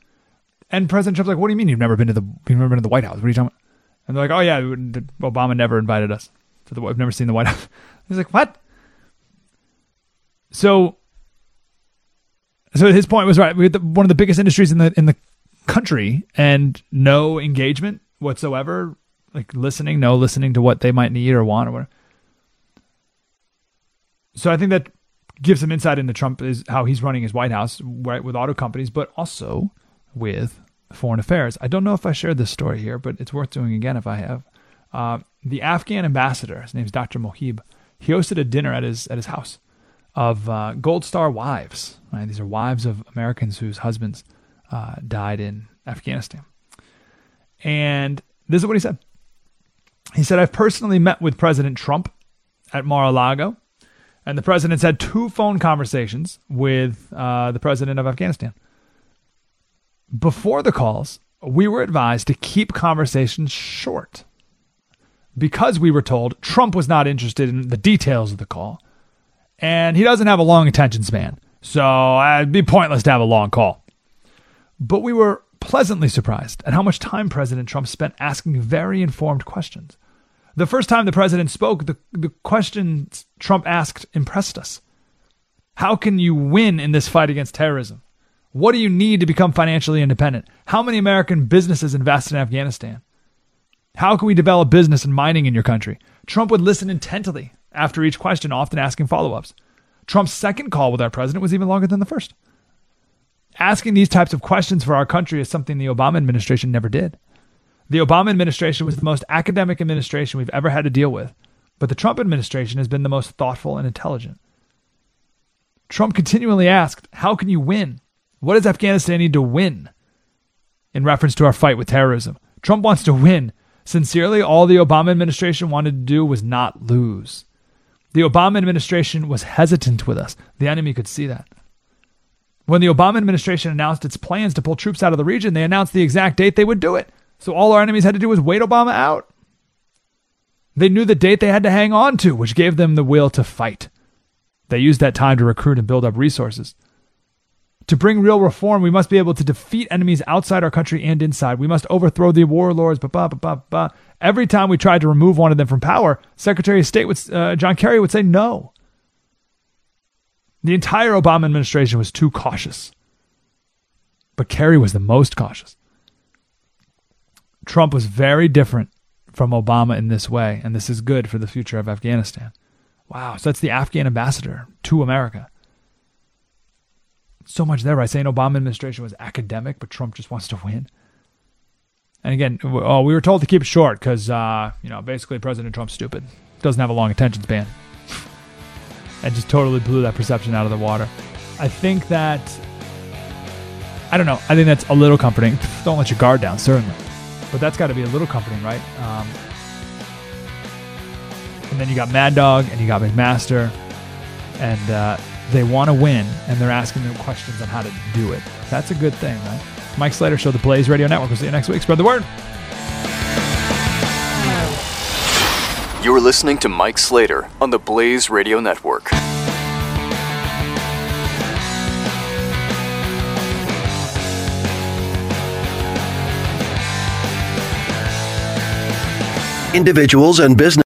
And 0.69 0.89
President 0.89 1.15
Trump's 1.15 1.29
like, 1.29 1.37
"What 1.37 1.47
do 1.47 1.53
you 1.53 1.57
mean 1.57 1.69
you've 1.69 1.79
never 1.79 1.95
been 1.95 2.07
to 2.07 2.13
the 2.13 2.23
you've 2.49 2.57
never 2.57 2.69
been 2.69 2.77
to 2.77 2.83
the 2.83 2.89
White 2.89 3.03
House? 3.03 3.15
What 3.15 3.25
are 3.25 3.27
you 3.27 3.33
talking 3.33 3.47
about?" 3.47 3.59
And 4.07 4.17
they're 4.17 4.27
like, 4.27 4.31
"Oh 4.31 4.41
yeah, 4.41 4.59
Obama 5.21 5.55
never 5.55 5.77
invited 5.77 6.11
us 6.11 6.29
to 6.65 6.73
the. 6.73 6.81
I've 6.83 6.97
never 6.97 7.11
seen 7.11 7.27
the 7.27 7.33
White 7.33 7.47
House." 7.47 7.67
He's 8.07 8.17
like, 8.17 8.33
"What?" 8.33 8.57
So, 10.51 10.97
so 12.75 12.91
his 12.91 13.05
point 13.05 13.27
was 13.27 13.39
right. 13.39 13.55
We 13.55 13.65
had 13.65 13.73
the, 13.73 13.79
one 13.79 14.03
of 14.03 14.09
the 14.09 14.15
biggest 14.15 14.39
industries 14.39 14.71
in 14.71 14.79
the 14.79 14.93
in 14.97 15.05
the 15.05 15.15
country, 15.67 16.23
and 16.35 16.81
no 16.91 17.39
engagement 17.39 18.01
whatsoever 18.19 18.97
like 19.33 19.53
listening, 19.53 19.99
no, 19.99 20.15
listening 20.15 20.53
to 20.53 20.61
what 20.61 20.81
they 20.81 20.91
might 20.91 21.11
need 21.11 21.33
or 21.33 21.43
want 21.43 21.67
or 21.67 21.71
whatever. 21.71 21.89
So 24.43 24.51
I 24.51 24.57
think 24.57 24.71
that 24.71 24.89
gives 25.41 25.61
some 25.61 25.71
insight 25.71 25.97
into 25.97 26.11
Trump 26.11 26.41
is 26.41 26.65
how 26.67 26.83
he's 26.83 27.01
running 27.01 27.23
his 27.23 27.33
White 27.33 27.51
House, 27.51 27.79
right, 27.81 28.21
with 28.21 28.35
auto 28.35 28.53
companies, 28.53 28.89
but 28.89 29.09
also 29.15 29.71
with 30.13 30.59
foreign 30.91 31.21
affairs. 31.21 31.57
I 31.61 31.69
don't 31.69 31.85
know 31.85 31.93
if 31.93 32.05
I 32.05 32.11
shared 32.11 32.37
this 32.37 32.51
story 32.51 32.79
here, 32.79 32.97
but 32.97 33.21
it's 33.21 33.31
worth 33.31 33.51
doing 33.51 33.73
again 33.73 33.95
if 33.95 34.05
I 34.05 34.17
have. 34.17 34.43
Uh, 34.91 35.19
the 35.45 35.61
Afghan 35.61 36.03
ambassador, 36.03 36.59
his 36.59 36.73
name's 36.73 36.91
Dr. 36.91 37.19
Mohib, 37.19 37.61
he 37.97 38.11
hosted 38.11 38.37
a 38.37 38.43
dinner 38.43 38.73
at 38.73 38.83
his 38.83 39.07
at 39.07 39.17
his 39.17 39.27
house 39.27 39.59
of 40.13 40.49
uh, 40.49 40.73
Gold 40.73 41.05
Star 41.05 41.31
wives. 41.31 41.99
Right? 42.11 42.27
These 42.27 42.41
are 42.41 42.45
wives 42.45 42.85
of 42.85 43.01
Americans 43.15 43.59
whose 43.59 43.77
husbands 43.77 44.25
uh, 44.73 44.95
died 45.07 45.39
in 45.39 45.69
Afghanistan. 45.87 46.43
And 47.63 48.21
this 48.49 48.61
is 48.61 48.65
what 48.65 48.75
he 48.75 48.81
said. 48.81 48.97
He 50.15 50.23
said, 50.23 50.37
I've 50.37 50.51
personally 50.51 50.99
met 50.99 51.21
with 51.21 51.37
President 51.37 51.77
Trump 51.77 52.11
at 52.73 52.83
Mar 52.83 53.05
a 53.05 53.11
Lago, 53.11 53.55
and 54.25 54.37
the 54.37 54.41
president's 54.41 54.83
had 54.83 54.99
two 54.99 55.29
phone 55.29 55.59
conversations 55.59 56.39
with 56.49 57.11
uh, 57.15 57.51
the 57.51 57.59
president 57.59 57.99
of 57.99 58.07
Afghanistan. 58.07 58.53
Before 60.17 60.61
the 60.61 60.71
calls, 60.71 61.19
we 61.41 61.67
were 61.67 61.81
advised 61.81 62.27
to 62.27 62.33
keep 62.33 62.73
conversations 62.73 63.51
short 63.51 64.23
because 65.37 65.79
we 65.79 65.91
were 65.91 66.01
told 66.01 66.39
Trump 66.41 66.75
was 66.75 66.87
not 66.87 67.07
interested 67.07 67.49
in 67.49 67.69
the 67.69 67.77
details 67.77 68.31
of 68.31 68.37
the 68.37 68.45
call 68.45 68.81
and 69.59 69.97
he 69.97 70.03
doesn't 70.03 70.27
have 70.27 70.39
a 70.39 70.43
long 70.43 70.67
attention 70.67 71.03
span. 71.03 71.39
So 71.61 72.21
it'd 72.37 72.51
be 72.51 72.63
pointless 72.63 73.03
to 73.03 73.11
have 73.11 73.21
a 73.21 73.25
long 73.25 73.49
call. 73.49 73.83
But 74.79 74.99
we 74.99 75.13
were 75.13 75.43
pleasantly 75.59 76.09
surprised 76.09 76.61
at 76.65 76.73
how 76.73 76.83
much 76.83 76.99
time 76.99 77.29
President 77.29 77.69
Trump 77.69 77.87
spent 77.87 78.13
asking 78.19 78.59
very 78.59 79.01
informed 79.01 79.45
questions. 79.45 79.97
The 80.55 80.67
first 80.67 80.87
time 80.87 81.05
the 81.05 81.11
president 81.11 81.49
spoke, 81.49 81.85
the, 81.85 81.97
the 82.11 82.29
questions 82.43 83.25
Trump 83.39 83.67
asked 83.67 84.05
impressed 84.13 84.57
us. 84.57 84.81
How 85.75 85.95
can 85.95 86.19
you 86.19 86.35
win 86.35 86.79
in 86.79 86.91
this 86.91 87.07
fight 87.07 87.29
against 87.29 87.55
terrorism? 87.55 88.03
What 88.51 88.73
do 88.73 88.77
you 88.77 88.89
need 88.89 89.19
to 89.19 89.25
become 89.25 89.51
financially 89.51 90.03
independent? 90.03 90.45
How 90.67 90.83
many 90.83 90.99
American 90.99 91.45
businesses 91.45 91.95
invest 91.95 92.31
in 92.31 92.37
Afghanistan? 92.37 93.01
How 93.95 94.15
can 94.15 94.27
we 94.27 94.35
develop 94.35 94.69
business 94.69 95.03
and 95.03 95.13
mining 95.13 95.47
in 95.47 95.55
your 95.55 95.63
country? 95.63 95.97
Trump 96.27 96.51
would 96.51 96.61
listen 96.61 96.89
intently 96.89 97.53
after 97.71 98.03
each 98.03 98.19
question, 98.19 98.51
often 98.51 98.77
asking 98.77 99.07
follow 99.07 99.33
ups. 99.33 99.55
Trump's 100.05 100.33
second 100.33 100.69
call 100.69 100.91
with 100.91 101.01
our 101.01 101.09
president 101.09 101.41
was 101.41 101.53
even 101.53 101.67
longer 101.67 101.87
than 101.87 101.99
the 101.99 102.05
first. 102.05 102.35
Asking 103.57 103.93
these 103.95 104.09
types 104.09 104.33
of 104.33 104.41
questions 104.41 104.83
for 104.83 104.95
our 104.95 105.05
country 105.05 105.41
is 105.41 105.49
something 105.49 105.77
the 105.77 105.85
Obama 105.85 106.17
administration 106.17 106.71
never 106.71 106.89
did. 106.89 107.17
The 107.89 107.99
Obama 107.99 108.29
administration 108.29 108.85
was 108.85 108.95
the 108.95 109.03
most 109.03 109.23
academic 109.29 109.81
administration 109.81 110.37
we've 110.37 110.49
ever 110.51 110.69
had 110.69 110.83
to 110.83 110.89
deal 110.89 111.09
with, 111.09 111.33
but 111.79 111.89
the 111.89 111.95
Trump 111.95 112.19
administration 112.19 112.77
has 112.77 112.87
been 112.87 113.03
the 113.03 113.09
most 113.09 113.31
thoughtful 113.31 113.77
and 113.77 113.85
intelligent. 113.85 114.39
Trump 115.89 116.15
continually 116.15 116.67
asked, 116.67 117.07
How 117.13 117.35
can 117.35 117.49
you 117.49 117.59
win? 117.59 117.99
What 118.39 118.55
does 118.55 118.65
Afghanistan 118.65 119.19
need 119.19 119.33
to 119.33 119.41
win? 119.41 119.89
In 120.93 121.03
reference 121.03 121.35
to 121.35 121.45
our 121.45 121.53
fight 121.53 121.77
with 121.77 121.87
terrorism. 121.87 122.37
Trump 122.61 122.83
wants 122.83 123.03
to 123.03 123.13
win. 123.13 123.51
Sincerely, 123.85 124.41
all 124.41 124.65
the 124.65 124.77
Obama 124.77 125.11
administration 125.11 125.69
wanted 125.69 125.91
to 125.91 126.13
do 126.13 126.25
was 126.25 126.41
not 126.41 126.83
lose. 126.83 127.45
The 128.13 128.21
Obama 128.21 128.57
administration 128.57 129.27
was 129.27 129.43
hesitant 129.43 130.07
with 130.07 130.17
us. 130.17 130.35
The 130.59 130.67
enemy 130.67 130.93
could 130.93 131.07
see 131.07 131.27
that. 131.27 131.47
When 132.65 132.79
the 132.79 132.87
Obama 132.87 133.17
administration 133.17 133.71
announced 133.71 134.05
its 134.05 134.17
plans 134.17 134.53
to 134.53 134.61
pull 134.61 134.75
troops 134.75 135.03
out 135.03 135.11
of 135.11 135.17
the 135.17 135.25
region, 135.25 135.53
they 135.53 135.63
announced 135.63 135.93
the 135.93 136.01
exact 136.01 136.37
date 136.37 136.55
they 136.55 136.63
would 136.63 136.79
do 136.79 136.95
it. 136.95 137.09
So 137.43 137.53
all 137.53 137.73
our 137.73 137.81
enemies 137.81 138.05
had 138.05 138.13
to 138.13 138.19
do 138.19 138.29
was 138.29 138.39
wait 138.39 138.61
Obama 138.61 138.93
out. 138.93 139.29
They 140.77 140.87
knew 140.87 141.03
the 141.03 141.13
date 141.13 141.41
they 141.41 141.47
had 141.47 141.63
to 141.63 141.69
hang 141.69 141.91
on 141.91 142.15
to, 142.19 142.33
which 142.33 142.55
gave 142.55 142.77
them 142.77 142.95
the 142.95 143.03
will 143.03 143.29
to 143.31 143.43
fight. 143.43 143.89
They 144.69 144.79
used 144.79 145.01
that 145.01 145.13
time 145.13 145.37
to 145.37 145.45
recruit 145.45 145.77
and 145.77 145.85
build 145.85 146.05
up 146.05 146.15
resources. 146.15 146.73
To 147.87 147.97
bring 147.97 148.21
real 148.21 148.39
reform, 148.39 148.81
we 148.81 148.89
must 148.89 149.09
be 149.09 149.17
able 149.17 149.33
to 149.33 149.43
defeat 149.43 149.89
enemies 149.91 150.21
outside 150.25 150.63
our 150.63 150.71
country 150.71 151.03
and 151.03 151.21
inside. 151.21 151.59
We 151.59 151.67
must 151.67 151.85
overthrow 151.89 152.31
the 152.31 152.45
warlords. 152.45 152.97
Bah, 152.97 153.09
bah, 153.09 153.27
bah, 153.27 153.59
bah, 153.69 153.89
Every 154.21 154.47
time 154.47 154.69
we 154.69 154.77
tried 154.77 155.01
to 155.01 155.09
remove 155.09 155.37
one 155.37 155.51
of 155.51 155.57
them 155.57 155.67
from 155.67 155.81
power, 155.81 156.21
Secretary 156.37 156.79
of 156.79 156.87
State 156.87 157.05
would, 157.05 157.19
uh, 157.29 157.57
John 157.57 157.75
Kerry 157.75 157.99
would 157.99 158.11
say 158.11 158.21
no. 158.21 158.71
The 160.63 160.73
entire 160.73 161.11
Obama 161.11 161.43
administration 161.43 161.99
was 161.99 162.09
too 162.09 162.31
cautious. 162.31 162.93
But 164.37 164.47
Kerry 164.47 164.77
was 164.77 164.93
the 164.93 164.99
most 165.01 165.35
cautious. 165.35 165.75
Trump 167.73 167.91
was 167.91 168.05
very 168.05 168.47
different 168.47 168.91
from 169.31 169.49
Obama 169.49 169.97
in 169.97 170.07
this 170.07 170.29
way, 170.29 170.61
and 170.63 170.75
this 170.75 170.91
is 170.91 171.01
good 171.01 171.27
for 171.27 171.39
the 171.39 171.47
future 171.47 171.79
of 171.79 171.89
Afghanistan. 171.89 172.53
Wow, 173.09 173.35
so 173.37 173.49
that's 173.49 173.61
the 173.61 173.71
Afghan 173.71 174.05
ambassador 174.05 174.67
to 174.83 175.01
America. 175.01 175.49
So 177.45 177.65
much 177.65 177.81
there 177.81 177.95
by 177.95 178.05
saying 178.05 178.25
Obama 178.25 178.57
administration 178.57 179.03
was 179.03 179.15
academic, 179.19 179.79
but 179.79 179.89
Trump 179.89 180.13
just 180.13 180.29
wants 180.29 180.47
to 180.49 180.59
win. 180.63 180.87
And 182.23 182.35
again, 182.35 182.59
oh, 182.63 183.01
we 183.01 183.15
were 183.15 183.21
told 183.21 183.41
to 183.41 183.47
keep 183.47 183.63
it 183.63 183.65
short 183.65 183.99
because, 183.99 184.29
uh, 184.29 184.71
you 184.83 184.91
know, 184.91 185.01
basically 185.01 185.39
President 185.39 185.73
Trump's 185.73 185.93
stupid. 185.93 186.23
Doesn't 186.61 186.79
have 186.79 186.91
a 186.91 186.93
long 186.93 187.09
attention 187.09 187.41
span. 187.41 187.65
and 189.23 189.33
just 189.33 189.49
totally 189.49 189.79
blew 189.79 190.03
that 190.03 190.13
perception 190.13 190.53
out 190.53 190.65
of 190.65 190.69
the 190.69 190.77
water. 190.77 191.09
I 191.59 191.69
think 191.69 192.07
that, 192.09 192.39
I 194.11 194.17
don't 194.17 194.27
know, 194.27 194.39
I 194.47 194.53
think 194.53 194.67
that's 194.67 194.87
a 194.89 194.93
little 194.93 195.17
comforting. 195.17 195.57
Don't 195.83 195.97
let 195.97 196.11
your 196.11 196.19
guard 196.19 196.39
down, 196.39 196.59
certainly. 196.59 196.93
But 197.53 197.61
that's 197.61 197.77
got 197.77 197.87
to 197.87 197.93
be 197.93 198.01
a 198.01 198.07
little 198.07 198.25
comforting, 198.25 198.61
right? 198.63 198.81
Um, 198.99 199.27
and 201.71 201.79
then 201.79 201.87
you 201.87 201.95
got 201.95 202.11
Mad 202.11 202.33
Dog 202.33 202.65
and 202.71 202.81
you 202.81 202.87
got 202.87 203.01
McMaster. 203.01 203.69
And 204.57 204.89
uh, 204.89 205.17
they 205.51 205.63
want 205.63 205.89
to 205.89 205.93
win 205.93 206.25
and 206.47 206.57
they're 206.59 206.71
asking 206.71 207.03
them 207.03 207.15
questions 207.17 207.61
on 207.61 207.67
how 207.67 207.83
to 207.83 207.91
do 208.15 208.33
it. 208.33 208.41
That's 208.71 208.89
a 208.89 208.95
good 208.95 209.13
thing, 209.13 209.37
right? 209.45 209.61
Mike 209.97 210.13
Slater 210.13 210.37
Show, 210.37 210.49
the 210.49 210.57
Blaze 210.57 210.89
Radio 210.89 211.07
Network. 211.07 211.29
We'll 211.29 211.37
see 211.37 211.45
you 211.45 211.51
next 211.51 211.69
week. 211.69 211.83
Spread 211.83 211.99
the 211.99 212.03
word. 212.03 212.23
You're 216.03 216.19
listening 216.19 216.57
to 216.57 216.69
Mike 216.69 216.97
Slater 216.97 217.49
on 217.61 217.69
the 217.69 217.79
Blaze 217.79 218.29
Radio 218.29 218.59
Network. 218.59 219.11
Individuals 229.73 230.39
and 230.39 230.55
business 230.55 230.83